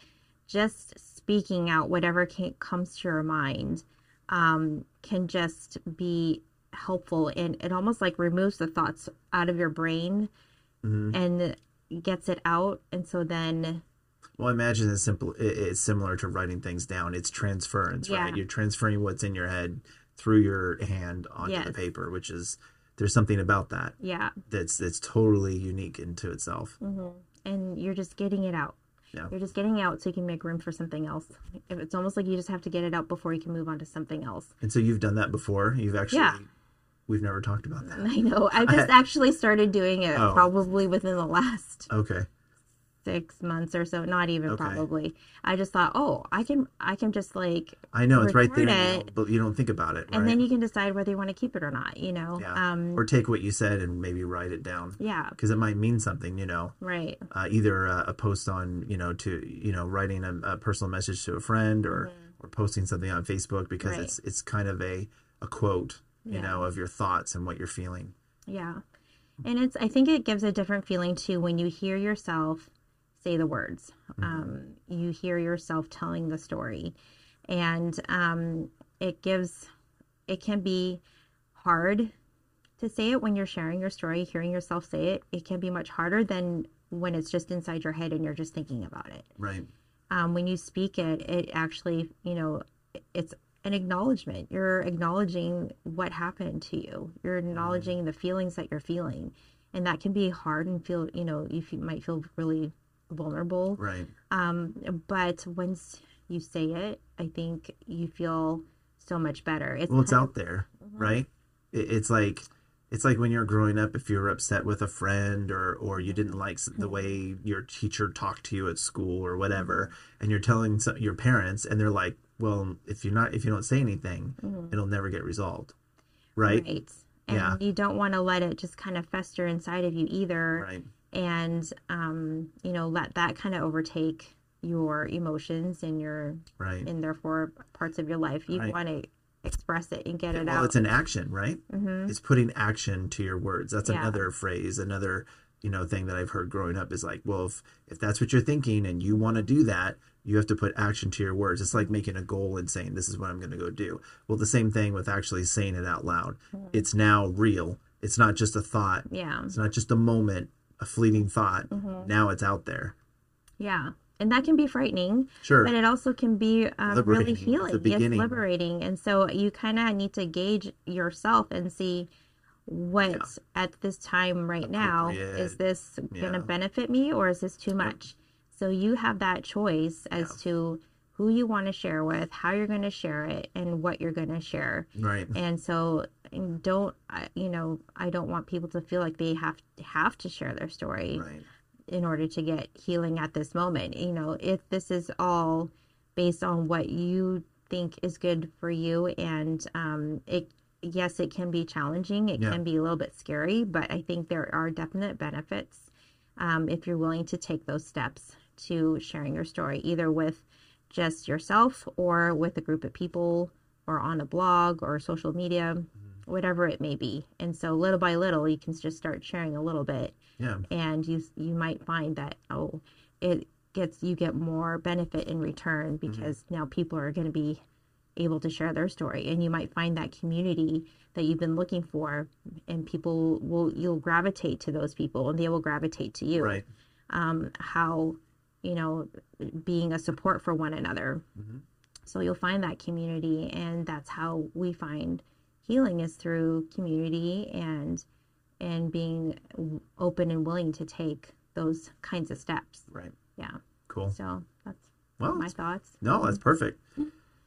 Just 0.47 0.99
speaking 0.99 1.69
out 1.71 1.91
whatever 1.91 2.27
can, 2.27 2.55
comes 2.61 2.97
to 2.99 3.09
your 3.09 3.23
mind 3.23 3.83
um, 4.29 4.85
can 5.03 5.27
just 5.27 5.79
be 5.97 6.43
helpful 6.73 7.29
and 7.37 7.57
it 7.61 7.73
almost 7.73 8.01
like 8.01 8.19
removes 8.19 8.59
the 8.59 8.67
thoughts 8.69 9.09
out 9.33 9.49
of 9.49 9.57
your 9.59 9.71
brain 9.71 10.29
Mm-hmm. 10.83 11.15
and 11.15 11.57
gets 12.03 12.29
it 12.29 12.41
out 12.45 12.81
and 12.93 13.07
so 13.07 13.25
then 13.25 13.83
Well, 14.39 14.49
I 14.49 14.53
imagine 14.53 14.91
it's 14.91 15.03
simple. 15.03 15.35
It's 15.39 15.81
similar 15.81 16.17
to 16.17 16.29
writing 16.29 16.61
things 16.61 16.87
down. 16.87 17.15
It's 17.15 17.31
transference, 17.31 18.09
right? 18.09 18.35
You're 18.37 18.47
transferring 18.47 19.03
what's 19.03 19.23
in 19.25 19.35
your 19.35 19.49
head 19.49 19.81
through 20.17 20.41
your 20.41 20.85
hand 20.85 21.27
onto 21.33 21.63
the 21.65 21.73
paper, 21.73 22.11
which 22.11 22.31
is 22.31 22.59
there's 22.97 23.15
something 23.15 23.41
about 23.41 23.71
that 23.71 23.95
yeah 24.01 24.29
that's 24.51 24.77
that's 24.77 25.01
totally 25.01 25.57
unique 25.57 25.99
into 25.99 26.31
itself. 26.31 26.77
Mm-hmm. 26.83 27.09
and 27.47 27.79
you're 27.81 27.95
just 27.95 28.17
getting 28.17 28.45
it 28.45 28.55
out 28.55 28.75
Yeah. 29.15 29.27
you're 29.31 29.41
just 29.41 29.55
getting 29.55 29.81
out 29.81 30.03
so 30.03 30.11
you 30.11 30.15
can 30.15 30.27
make 30.27 30.45
room 30.45 30.59
for 30.59 30.71
something 30.71 31.07
else 31.07 31.25
it's 31.71 31.95
almost 31.95 32.19
like 32.19 32.27
you 32.27 32.37
just 32.37 32.49
have 32.49 32.61
to 32.63 32.69
get 32.71 32.85
it 32.85 32.93
out 32.93 33.09
before 33.09 33.33
you 33.33 33.41
can 33.41 33.53
move 33.55 33.69
on 33.69 33.79
to 33.79 33.87
something 33.87 34.23
else 34.25 34.53
And 34.61 34.71
so 34.71 34.79
you've 34.81 35.01
done 35.01 35.15
that 35.15 35.31
before. 35.33 35.75
You've 35.79 35.97
actually 35.97 36.19
Yeah. 36.19 36.39
We've 37.11 37.23
never 37.23 37.41
talked 37.41 37.67
about 37.67 37.87
that. 37.89 37.99
i 37.99 38.17
know 38.17 38.49
i 38.53 38.65
just 38.65 38.89
actually 38.89 39.33
started 39.33 39.73
doing 39.73 40.03
it 40.05 40.17
Oh. 40.19 40.33
probably 40.33 40.87
within 40.87 41.17
the 41.17 41.27
last 41.27 41.89
Okay. 41.93 42.23
six 43.05 43.43
months 43.43 43.75
or 43.75 43.85
so 43.85 44.05
not 44.05 44.29
even 44.29 44.51
Okay. 44.51 44.63
probably 44.63 45.15
i 45.43 45.57
just 45.57 45.73
thought 45.73 45.93
oh 45.95 46.23
i 46.31 46.43
can 46.45 46.69
i 46.81 46.95
can 46.95 47.13
just 47.13 47.35
like 47.35 47.75
I 47.93 48.07
know 48.07 48.23
it's 48.23 48.35
right 48.37 48.55
there, 48.55 48.69
it. 48.99 49.13
but 49.17 49.29
you 49.29 49.41
don't 49.41 49.55
think 49.55 49.69
about 49.69 49.97
it, 49.97 50.07
right? 50.13 50.19
and 50.19 50.29
then 50.29 50.39
you 50.39 50.49
can 50.49 50.61
decide 50.61 50.95
whether 50.95 51.11
you 51.11 51.17
want 51.17 51.29
to 51.29 51.35
keep 51.35 51.57
it 51.57 51.63
or 51.65 51.73
not 51.73 51.97
you 51.97 52.13
know 52.13 52.39
yeah. 52.41 52.53
um 52.73 52.95
or 52.97 53.05
take 53.05 53.27
what 53.29 53.41
you 53.41 53.51
said 53.51 53.81
and 53.81 54.01
maybe 54.01 54.23
write 54.23 54.53
it 54.53 54.63
down 54.63 54.95
yeah 55.01 55.27
because 55.31 55.51
it 55.51 55.57
might 55.59 55.77
mean 55.77 55.99
something, 55.99 56.39
you 56.39 56.47
know. 56.47 56.73
right 56.81 57.19
uh, 57.33 57.49
either 57.51 57.89
uh, 57.89 58.05
a 58.07 58.15
post 58.15 58.49
on 58.49 58.85
you 58.87 58.97
know 58.97 59.13
to 59.15 59.43
you 59.45 59.73
know 59.73 59.85
writing 59.87 60.23
a, 60.25 60.35
a 60.53 60.57
personal 60.57 60.89
message 60.91 61.25
to 61.25 61.35
a 61.35 61.41
friend 61.41 61.85
or 61.87 62.13
or 62.39 62.49
posting 62.49 62.87
something 62.87 63.11
on 63.11 63.25
Facebook 63.25 63.69
because 63.69 63.91
Mm-hmm. 63.93 64.01
Right. 64.03 64.09
it's 64.09 64.19
it's 64.21 64.43
kind 64.43 64.69
of 64.69 64.81
a 64.81 65.09
a 65.43 65.49
quote 65.49 66.01
you 66.25 66.35
Yeah. 66.35 66.43
know 66.43 66.63
of 66.65 66.77
your 66.77 66.87
thoughts 66.87 67.35
and 67.35 67.47
what 67.47 67.59
you're 67.59 67.67
feeling. 67.67 68.15
Yeah. 68.47 68.81
And 69.45 69.59
it's 69.59 69.77
I 69.77 69.89
think 69.89 70.09
it 70.09 70.25
gives 70.25 70.43
a 70.45 70.53
different 70.53 70.87
feeling 70.87 71.15
too 71.15 71.41
when 71.41 71.59
you 71.59 71.69
hear 71.69 71.97
yourself 71.97 72.69
say 73.23 73.37
the 73.37 73.47
words. 73.47 73.93
Um, 74.23 74.77
you 74.89 75.11
hear 75.11 75.39
yourself 75.39 75.89
telling 75.89 76.29
the 76.29 76.39
story. 76.39 76.95
And 77.49 77.99
um, 78.09 78.71
it 78.99 79.23
gives 79.23 79.69
it 80.27 80.41
can 80.41 80.61
be 80.61 81.01
hard 81.53 82.11
to 82.79 82.89
say 82.89 83.11
it 83.13 83.23
when 83.23 83.37
you're 83.37 83.47
sharing 83.47 83.81
your 83.81 83.91
story, 83.91 84.25
hearing 84.25 84.51
yourself 84.51 84.89
say 84.89 85.09
it. 85.09 85.23
It 85.33 85.45
can 85.45 85.61
be 85.61 85.71
much 85.71 85.91
harder 85.91 86.25
than 86.25 86.67
when 86.91 87.15
it's 87.15 87.31
just 87.31 87.51
inside 87.51 87.85
your 87.85 87.93
head 87.93 88.13
and 88.13 88.25
you're 88.25 88.35
just 88.35 88.55
thinking 88.55 88.85
about 88.85 89.09
it. 89.09 89.25
Right. 89.39 89.65
Um, 90.11 90.35
when 90.35 90.47
you 90.47 90.57
speak 90.57 90.99
it, 90.99 91.23
it 91.23 91.51
actually, 91.53 92.09
you 92.23 92.35
know, 92.35 92.63
it's 93.15 93.35
an 93.65 93.75
acknowledgement. 93.75 94.49
You're 94.51 94.81
acknowledging 94.81 95.73
what 95.85 96.13
happened 96.13 96.63
to 96.63 96.77
you. 96.77 97.13
You're 97.23 97.41
mm-hmm. 97.41 97.51
acknowledging 97.51 98.05
the 98.05 98.13
feelings 98.13 98.57
that 98.57 98.69
you're 98.71 98.81
feeling, 98.81 99.33
and 99.73 99.87
that 99.87 100.01
can 100.01 100.13
be 100.13 100.31
hard 100.31 100.67
and 100.67 100.85
feel, 100.85 101.09
you 101.13 101.25
know, 101.25 101.47
you 101.51 101.59
f- 101.61 101.79
might 101.79 102.05
feel 102.05 102.23
really 102.37 102.73
vulnerable. 103.11 103.77
Right. 103.77 104.07
Um, 104.31 105.03
but 105.07 105.47
once 105.47 106.01
you 106.29 106.41
say 106.41 106.65
it, 106.65 107.01
I 107.19 107.29
think 107.29 107.71
you 107.87 108.09
feel 108.09 108.63
so 108.99 109.19
much 109.19 109.45
better. 109.45 109.77
It's 109.77 109.91
Well, 109.91 110.01
it's 110.01 110.13
out 110.13 110.35
there. 110.35 110.69
Mm-hmm. 110.83 110.99
right? 110.99 111.27
It, 111.73 111.91
it's 111.91 112.11
like 112.11 112.43
it's 112.91 113.05
like 113.05 113.19
when 113.19 113.31
you're 113.31 113.45
growing 113.45 113.79
up 113.79 113.95
if 113.95 114.11
you're 114.11 114.29
upset 114.29 114.65
with 114.65 114.83
a 114.83 114.89
friend 114.89 115.51
or 115.51 115.75
or 115.75 116.01
you 116.01 116.13
didn't 116.13 116.39
like 116.39 116.59
the 116.77 116.89
way 116.89 117.35
your 117.45 117.63
teacher 117.63 118.09
talked 118.09 118.45
to 118.47 118.57
you 118.57 118.69
at 118.69 118.79
school 118.79 119.25
or 119.25 119.37
whatever 119.37 119.91
mm-hmm. 119.91 120.23
and 120.23 120.31
you're 120.31 120.41
telling 120.41 120.81
some, 120.81 120.97
your 120.97 121.15
parents 121.15 121.65
and 121.65 121.81
they're 121.81 121.91
like 121.91 122.17
well 122.41 122.77
if 122.87 123.05
you're 123.05 123.15
not 123.15 123.35
if 123.35 123.45
you 123.45 123.51
don't 123.51 123.63
say 123.65 123.81
anything 123.81 124.35
it'll 124.73 124.87
never 124.87 125.09
get 125.11 125.23
resolved 125.23 125.73
right 126.37 126.65
Right. 126.67 126.91
And 127.29 127.37
Yeah. 127.37 127.57
you 127.61 127.73
don't 127.73 127.97
want 127.97 128.15
to 128.15 128.21
let 128.21 128.43
it 128.43 128.59
just 128.59 128.77
kind 128.77 128.97
of 128.99 129.07
fester 129.07 129.47
inside 129.47 129.85
of 129.85 129.95
you 129.95 130.07
either. 130.11 130.67
right 130.69 130.85
And, 131.13 131.69
um, 131.89 132.49
you 132.63 132.73
know, 132.73 132.89
let 132.89 133.15
that 133.15 133.37
kind 133.37 133.55
of 133.55 133.63
overtake 133.63 134.37
your 134.63 135.07
emotions 135.07 135.83
and 135.85 136.01
your, 136.01 136.37
right 136.59 136.87
and 136.89 137.03
therefore 137.05 137.53
parts 137.73 137.99
of 138.01 138.09
your 138.09 138.19
life. 138.19 138.49
You 138.49 138.59
Right. 138.61 138.73
want 138.73 138.89
to 138.89 139.03
express 139.45 139.91
it 139.93 140.03
and 140.07 140.19
get 140.19 140.35
it 140.35 140.41
out. 140.41 140.47
well 140.47 140.59
out. 140.59 140.65
it's 140.67 140.77
an 140.77 140.87
action 140.87 141.31
right 141.31 141.59
Mm-hmm. 141.73 142.11
it's 142.11 142.21
putting 142.21 142.51
action 142.55 143.09
to 143.11 143.23
your 143.23 143.39
words 143.39 143.73
that's 143.73 143.89
Yeah. 143.89 144.01
another 144.01 144.31
phrase 144.31 144.79
another 144.79 145.25
you 145.63 145.71
know 145.71 145.87
thing 145.87 146.05
that 146.07 146.17
i've 146.17 146.31
heard 146.31 146.51
growing 146.51 146.77
up 146.77 146.93
is 146.93 147.03
like 147.03 147.23
well 147.25 147.47
if 147.47 147.63
if 147.89 147.99
that's 147.99 148.21
what 148.21 148.33
you're 148.35 148.43
thinking 148.43 148.85
and 148.87 149.03
you 149.03 149.17
want 149.17 149.37
to 149.39 149.43
do 149.43 149.63
that 149.65 149.97
you 150.25 150.37
have 150.37 150.47
to 150.47 150.57
put 150.57 150.73
action 150.77 151.11
to 151.11 151.23
your 151.23 151.35
words. 151.35 151.61
It's 151.61 151.75
like 151.75 151.91
making 151.91 152.17
a 152.17 152.23
goal 152.23 152.57
and 152.57 152.71
saying 152.71 152.95
this 152.95 153.09
is 153.09 153.19
what 153.19 153.31
i'm 153.31 153.39
going 153.39 153.51
to 153.51 153.57
go 153.57 153.71
do. 153.71 154.01
Well 154.29 154.39
the 154.39 154.47
same 154.47 154.71
thing 154.71 154.93
with 154.93 155.09
actually 155.09 155.45
saying 155.45 155.75
it 155.75 155.87
out 155.87 156.05
loud. 156.05 156.37
It's 156.73 156.95
now 156.95 157.27
real. 157.27 157.79
It's 158.03 158.19
not 158.19 158.35
just 158.35 158.57
a 158.57 158.63
thought. 158.63 159.05
Yeah. 159.11 159.43
it's 159.45 159.57
not 159.57 159.73
just 159.73 159.91
a 159.91 159.97
moment 159.97 160.51
a 160.81 160.87
fleeting 160.87 161.29
thought. 161.29 161.69
Mm-hmm. 161.69 162.07
now 162.07 162.31
it's 162.31 162.43
out 162.43 162.65
there. 162.65 162.97
Yeah. 163.59 163.91
And 164.19 164.31
that 164.33 164.45
can 164.45 164.55
be 164.55 164.67
frightening, 164.67 165.31
sure. 165.41 165.65
But 165.65 165.75
it 165.75 165.83
also 165.83 166.13
can 166.13 166.37
be 166.37 166.69
Liberating. 166.79 167.05
Really 167.07 167.35
healing. 167.35 167.81
It's 167.83 168.17
liberating. 168.17 168.85
And 168.85 168.99
so 168.99 169.27
you 169.31 169.51
kind 169.51 169.79
of 169.79 169.97
need 169.97 170.13
to 170.13 170.27
gauge 170.27 170.73
yourself 170.85 171.47
and 171.51 171.73
see 171.73 172.11
what 172.67 173.39
at 173.55 173.81
this 173.81 173.97
time 173.97 174.49
right 174.49 174.71
now 174.71 175.09
is 175.09 175.57
this 175.57 175.99
going 176.13 176.35
to 176.35 176.39
benefit 176.39 176.91
me 176.91 177.13
or 177.13 177.29
is 177.29 177.41
this 177.41 177.57
too 177.57 177.75
much? 177.75 178.15
So 178.61 178.69
you 178.69 178.95
have 178.97 179.21
that 179.21 179.43
choice 179.43 180.07
as 180.11 180.37
to 180.43 180.81
who 181.13 181.31
you 181.31 181.47
want 181.47 181.65
to 181.67 181.73
share 181.73 182.05
with, 182.05 182.31
how 182.31 182.53
you're 182.53 182.67
going 182.67 182.83
to 182.83 182.91
share 182.91 183.25
it, 183.25 183.51
and 183.55 183.83
what 183.83 184.03
you're 184.03 184.13
going 184.13 184.35
to 184.35 184.41
share. 184.41 184.87
right 184.99 185.27
And 185.35 185.59
so 185.59 186.05
don't 186.61 186.95
you 187.35 187.49
know 187.49 187.81
I 187.97 188.11
don't 188.11 188.29
want 188.29 188.47
people 188.47 188.69
to 188.69 188.83
feel 188.83 189.01
like 189.01 189.17
they 189.17 189.33
have 189.35 189.57
have 189.83 190.19
to 190.19 190.29
share 190.29 190.55
their 190.55 190.69
story 190.69 191.21
right 191.25 191.43
in 191.89 192.05
order 192.05 192.27
to 192.27 192.43
get 192.43 192.69
healing 192.75 193.19
at 193.19 193.33
this 193.33 193.55
moment. 193.55 193.97
You 193.97 194.13
know, 194.13 194.37
if 194.39 194.69
this 194.69 194.91
is 194.91 195.11
all 195.19 195.71
based 196.15 196.45
on 196.45 196.69
what 196.69 196.91
you 196.91 197.43
think 197.71 197.99
is 198.03 198.19
good 198.19 198.53
for 198.61 198.71
you, 198.71 199.07
and 199.07 199.67
um, 199.75 200.21
it, 200.27 200.51
yes, 200.83 201.19
it 201.19 201.33
can 201.35 201.51
be 201.51 201.65
challenging, 201.65 202.29
it 202.29 202.41
Yeah. 202.41 202.51
can 202.51 202.63
be 202.63 202.77
a 202.77 202.83
little 202.83 202.97
bit 202.97 203.15
scary, 203.17 203.65
but 203.65 203.91
I 203.91 204.03
think 204.03 204.29
there 204.29 204.55
are 204.55 204.71
definite 204.71 205.19
benefits 205.19 205.91
um, 206.37 206.69
if 206.69 206.87
you're 206.87 206.99
willing 206.99 207.25
to 207.25 207.37
take 207.37 207.67
those 207.67 207.85
steps 207.85 208.37
to 208.67 208.99
sharing 209.01 209.35
your 209.35 209.45
story, 209.45 209.79
either 209.81 210.11
with 210.11 210.43
just 210.89 211.29
yourself 211.29 211.87
or 211.97 212.35
with 212.35 212.57
a 212.57 212.61
group 212.61 212.85
of 212.85 212.93
people 212.93 213.51
or 213.87 214.01
on 214.01 214.21
a 214.21 214.25
blog 214.25 214.83
or 214.83 214.99
social 214.99 215.33
media, 215.33 215.77
whatever 216.27 216.67
it 216.69 216.81
may 216.81 216.97
be. 216.97 217.25
And 217.39 217.55
so 217.57 217.73
little 217.73 217.99
by 217.99 218.15
little, 218.17 218.49
you 218.49 218.59
can 218.59 218.73
just 218.79 218.97
start 218.97 219.25
sharing 219.25 219.57
a 219.57 219.63
little 219.63 219.85
bit. 219.85 220.15
Yeah. 220.39 220.59
And 220.71 221.07
you 221.07 221.23
you 221.37 221.55
might 221.55 221.85
find 221.85 222.17
that 222.17 222.37
oh 222.51 222.81
it 223.21 223.47
gets 223.73 224.03
you 224.03 224.17
get 224.17 224.35
more 224.35 224.79
benefit 224.79 225.29
in 225.29 225.39
return 225.39 225.99
Mm-hmm. 225.99 226.11
because 226.11 226.45
now 226.51 226.65
people 226.67 226.99
are 226.99 227.13
going 227.13 227.27
to 227.27 227.33
be 227.33 227.61
able 228.17 228.41
to 228.41 228.51
share 228.51 228.73
their 228.73 228.89
story. 228.89 229.29
And 229.29 229.43
you 229.43 229.51
might 229.51 229.73
find 229.73 229.97
that 229.97 230.11
community 230.13 230.85
that 231.15 231.23
you've 231.25 231.39
been 231.39 231.57
looking 231.57 231.83
for 231.83 232.29
and 232.69 232.85
people 232.87 233.39
will 233.41 233.73
you'll 233.73 233.97
gravitate 234.01 234.61
to 234.61 234.73
those 234.73 234.95
people 234.95 235.31
and 235.31 235.39
they 235.39 235.49
will 235.49 235.61
gravitate 235.61 236.15
to 236.15 236.27
you. 236.27 236.43
Right. 236.43 236.65
Um 237.11 237.51
how 237.59 238.17
you 238.63 238.75
know 238.75 239.09
being 239.65 239.93
a 239.93 239.99
support 239.99 240.43
for 240.43 240.55
one 240.55 240.75
another 240.75 241.23
Mm-hmm. 241.39 241.59
so 242.05 242.21
you'll 242.21 242.35
find 242.35 242.63
that 242.65 242.79
community 242.79 243.51
and 243.53 243.87
that's 243.87 244.09
how 244.11 244.45
we 244.55 244.73
find 244.73 245.23
healing 245.67 246.01
is 246.01 246.17
through 246.17 246.69
community 246.75 247.51
and 247.55 248.05
and 248.61 248.91
being 248.93 249.39
open 249.99 250.31
and 250.31 250.47
willing 250.47 250.73
to 250.73 250.85
take 250.85 251.29
those 251.55 251.91
kinds 252.03 252.31
of 252.31 252.39
steps 252.39 252.85
right 252.91 253.13
yeah 253.37 253.51
cool 253.89 254.11
so 254.13 254.43
that's 254.65 254.79
well 255.19 255.35
my 255.35 255.49
thoughts 255.49 255.97
No, 256.01 256.25
that's 256.25 256.39
perfect. 256.39 256.81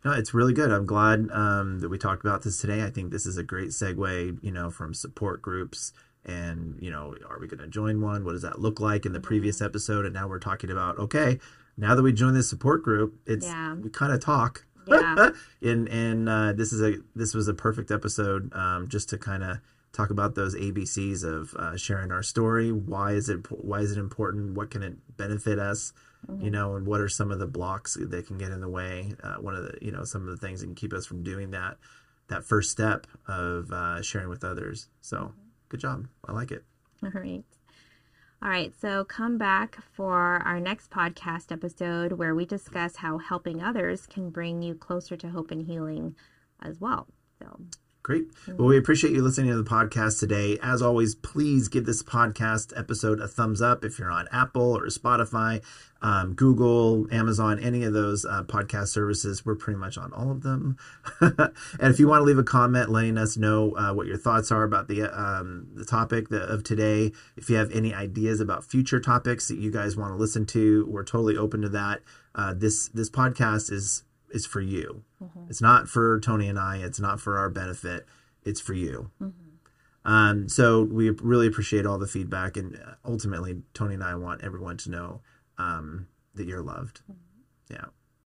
No, 0.06 0.12
it's 0.12 0.34
really 0.34 0.52
good. 0.52 0.70
I'm 0.70 0.86
glad 0.86 1.30
um, 1.32 1.80
that 1.80 1.88
we 1.88 1.98
talked 1.98 2.26
about 2.26 2.44
this 2.44 2.60
today. 2.60 2.84
I 2.84 2.90
think 2.90 3.10
this 3.12 3.26
is 3.26 3.38
a 3.38 3.44
great 3.44 3.70
segue, 3.70 4.38
you 4.44 4.52
know, 4.52 4.70
from 4.70 4.94
support 4.94 5.42
groups 5.42 5.94
and, 6.26 6.78
you 6.80 6.90
know, 6.92 7.16
are 7.30 7.40
we 7.40 7.48
going 7.48 7.60
to 7.60 7.68
join 7.68 8.02
one? 8.02 8.24
What 8.24 8.32
does 8.34 8.42
that 8.44 8.60
look 8.60 8.80
like 8.80 9.06
in 9.06 9.14
the 9.14 9.20
previous 9.20 9.62
episode? 9.62 10.06
And 10.06 10.14
now 10.14 10.28
we're 10.28 10.40
talking 10.40 10.72
about, 10.72 10.98
okay, 10.98 11.40
now 11.78 11.96
that 11.96 12.04
we 12.04 12.14
join 12.14 12.34
this 12.34 12.50
support 12.50 12.84
group, 12.84 13.16
it's, 13.26 13.46
Yeah. 13.46 13.74
we 13.76 13.90
kind 13.90 14.12
of 14.14 14.20
talk. 14.22 14.66
Yeah. 14.88 15.30
and 15.62 15.88
and 15.88 16.28
uh, 16.28 16.52
this 16.54 16.74
is 16.74 16.82
a 16.82 16.98
this 17.16 17.34
was 17.34 17.48
a 17.48 17.54
perfect 17.54 17.90
episode 17.90 18.54
um, 18.54 18.90
just 18.90 19.08
to 19.12 19.18
kind 19.18 19.42
of 19.42 19.60
talk 19.94 20.10
about 20.10 20.36
those 20.36 20.56
ABCs 20.56 21.24
of 21.24 21.54
uh, 21.56 21.78
sharing 21.78 22.12
our 22.12 22.22
story. 22.24 22.70
Why 22.72 23.14
is 23.14 23.30
it 23.30 23.46
why 23.50 23.80
is 23.80 23.94
it 23.94 23.98
important? 23.98 24.56
What 24.56 24.72
can 24.72 24.84
it 24.84 24.96
benefit 25.18 25.58
us? 25.58 25.94
You 26.40 26.50
know, 26.52 26.76
and 26.76 26.86
what 26.88 27.00
are 27.02 27.10
some 27.10 27.32
of 27.32 27.40
the 27.40 27.48
blocks 27.48 27.98
that 28.00 28.28
can 28.28 28.38
get 28.38 28.52
in 28.52 28.60
the 28.62 28.70
way? 28.70 29.14
Uh, 29.24 29.36
one 29.36 29.56
of 29.56 29.64
the 29.64 29.78
you 29.82 29.92
know 29.92 30.04
some 30.04 30.22
of 30.22 30.28
the 30.28 30.38
things 30.38 30.60
that 30.62 30.66
can 30.68 30.76
keep 30.76 30.92
us 30.94 31.06
from 31.06 31.22
doing 31.24 31.52
that 31.52 31.78
that 32.28 32.44
first 32.46 32.70
step 32.70 33.08
of 33.28 33.72
uh, 33.72 34.02
sharing 34.02 34.28
with 34.30 34.44
others. 34.44 34.88
So 35.02 35.32
good 35.74 35.80
job. 35.80 36.08
I 36.28 36.32
like 36.34 36.52
it. 36.52 36.64
all 37.04 37.10
right 37.10 37.44
all 38.44 38.50
right 38.50 38.74
so 38.80 39.04
come 39.06 39.40
back 39.40 39.78
for 39.92 40.42
our 40.46 40.60
next 40.60 40.92
podcast 40.92 41.52
episode 41.52 42.12
where 42.14 42.36
we 42.36 42.46
discuss 42.46 42.98
how 42.98 43.18
helping 43.18 43.64
others 43.64 44.06
can 44.06 44.30
bring 44.30 44.62
you 44.62 44.76
closer 44.76 45.16
to 45.18 45.30
hope 45.30 45.50
and 45.50 45.64
healing 45.66 46.16
as 46.62 46.80
well 46.80 47.08
so 47.40 47.60
Great. 48.04 48.28
Well, 48.58 48.68
we 48.68 48.78
appreciate 48.78 49.14
you 49.14 49.24
listening 49.24 49.52
to 49.52 49.56
the 49.56 49.70
podcast 49.70 50.20
today. 50.20 50.60
As 50.62 50.82
always, 50.82 51.16
please 51.16 51.70
give 51.70 51.86
this 51.86 52.04
podcast 52.04 52.78
episode 52.78 53.22
a 53.22 53.30
thumbs 53.30 53.62
up 53.62 53.86
if 53.86 53.98
you're 53.98 54.12
on 54.12 54.28
Apple 54.30 54.78
or 54.78 54.88
Spotify, 54.88 55.64
um, 56.02 56.34
Google, 56.34 57.08
Amazon, 57.14 57.60
any 57.60 57.86
of 57.86 57.94
those 57.94 58.26
uh, 58.26 58.44
podcast 58.44 58.90
services. 58.90 59.46
We're 59.46 59.56
pretty 59.56 59.80
much 59.80 59.98
on 59.98 60.12
all 60.12 60.32
of 60.32 60.44
them. 60.44 60.76
and 61.22 61.54
if 61.80 61.98
you 61.98 62.10
want 62.10 62.20
to 62.20 62.26
leave 62.26 62.38
a 62.38 62.44
comment 62.44 62.90
letting 62.90 63.18
us 63.18 63.38
know 63.38 63.72
uh, 63.78 63.94
what 63.94 64.06
your 64.06 64.18
thoughts 64.18 64.52
are 64.52 64.64
about 64.64 64.90
the 64.90 65.04
um, 65.04 65.70
the 65.74 65.86
topic 65.86 66.30
of 66.30 66.66
today, 66.66 67.14
if 67.38 67.50
you 67.50 67.56
have 67.56 67.72
any 67.72 67.94
ideas 67.94 68.42
about 68.42 68.66
future 68.66 69.00
topics 69.00 69.48
that 69.48 69.60
you 69.60 69.72
guys 69.72 69.96
want 69.96 70.12
to 70.12 70.18
listen 70.18 70.46
to, 70.48 70.86
we're 70.90 71.06
totally 71.06 71.38
open 71.38 71.62
to 71.62 71.70
that. 71.70 72.02
Uh, 72.36 72.54
this 72.54 72.90
this 72.90 73.10
podcast 73.10 73.72
is 73.72 74.04
is 74.34 74.46
for 74.46 74.60
you. 74.60 75.04
It's 75.50 75.62
not 75.62 75.88
for 75.88 76.20
Tony 76.20 76.50
and 76.50 76.60
I. 76.60 76.78
It's 76.78 77.00
not 77.00 77.22
for 77.22 77.38
our 77.38 77.50
benefit. 77.50 78.06
It's 78.44 78.60
for 78.60 78.74
you. 78.74 79.12
Um, 80.06 80.50
so 80.50 80.84
we 80.84 81.10
really 81.12 81.48
appreciate 81.48 81.86
all 81.86 81.98
the 81.98 82.08
feedback, 82.08 82.58
and 82.58 82.76
uh, 82.76 82.96
ultimately, 83.06 83.62
Tony 83.74 83.94
and 83.94 84.04
I 84.04 84.16
want 84.16 84.44
everyone 84.44 84.76
to 84.78 84.92
know 84.92 85.22
um, 85.58 86.08
that 86.36 86.46
you're 86.46 86.62
loved. 86.62 87.02
Yeah. 87.70 87.86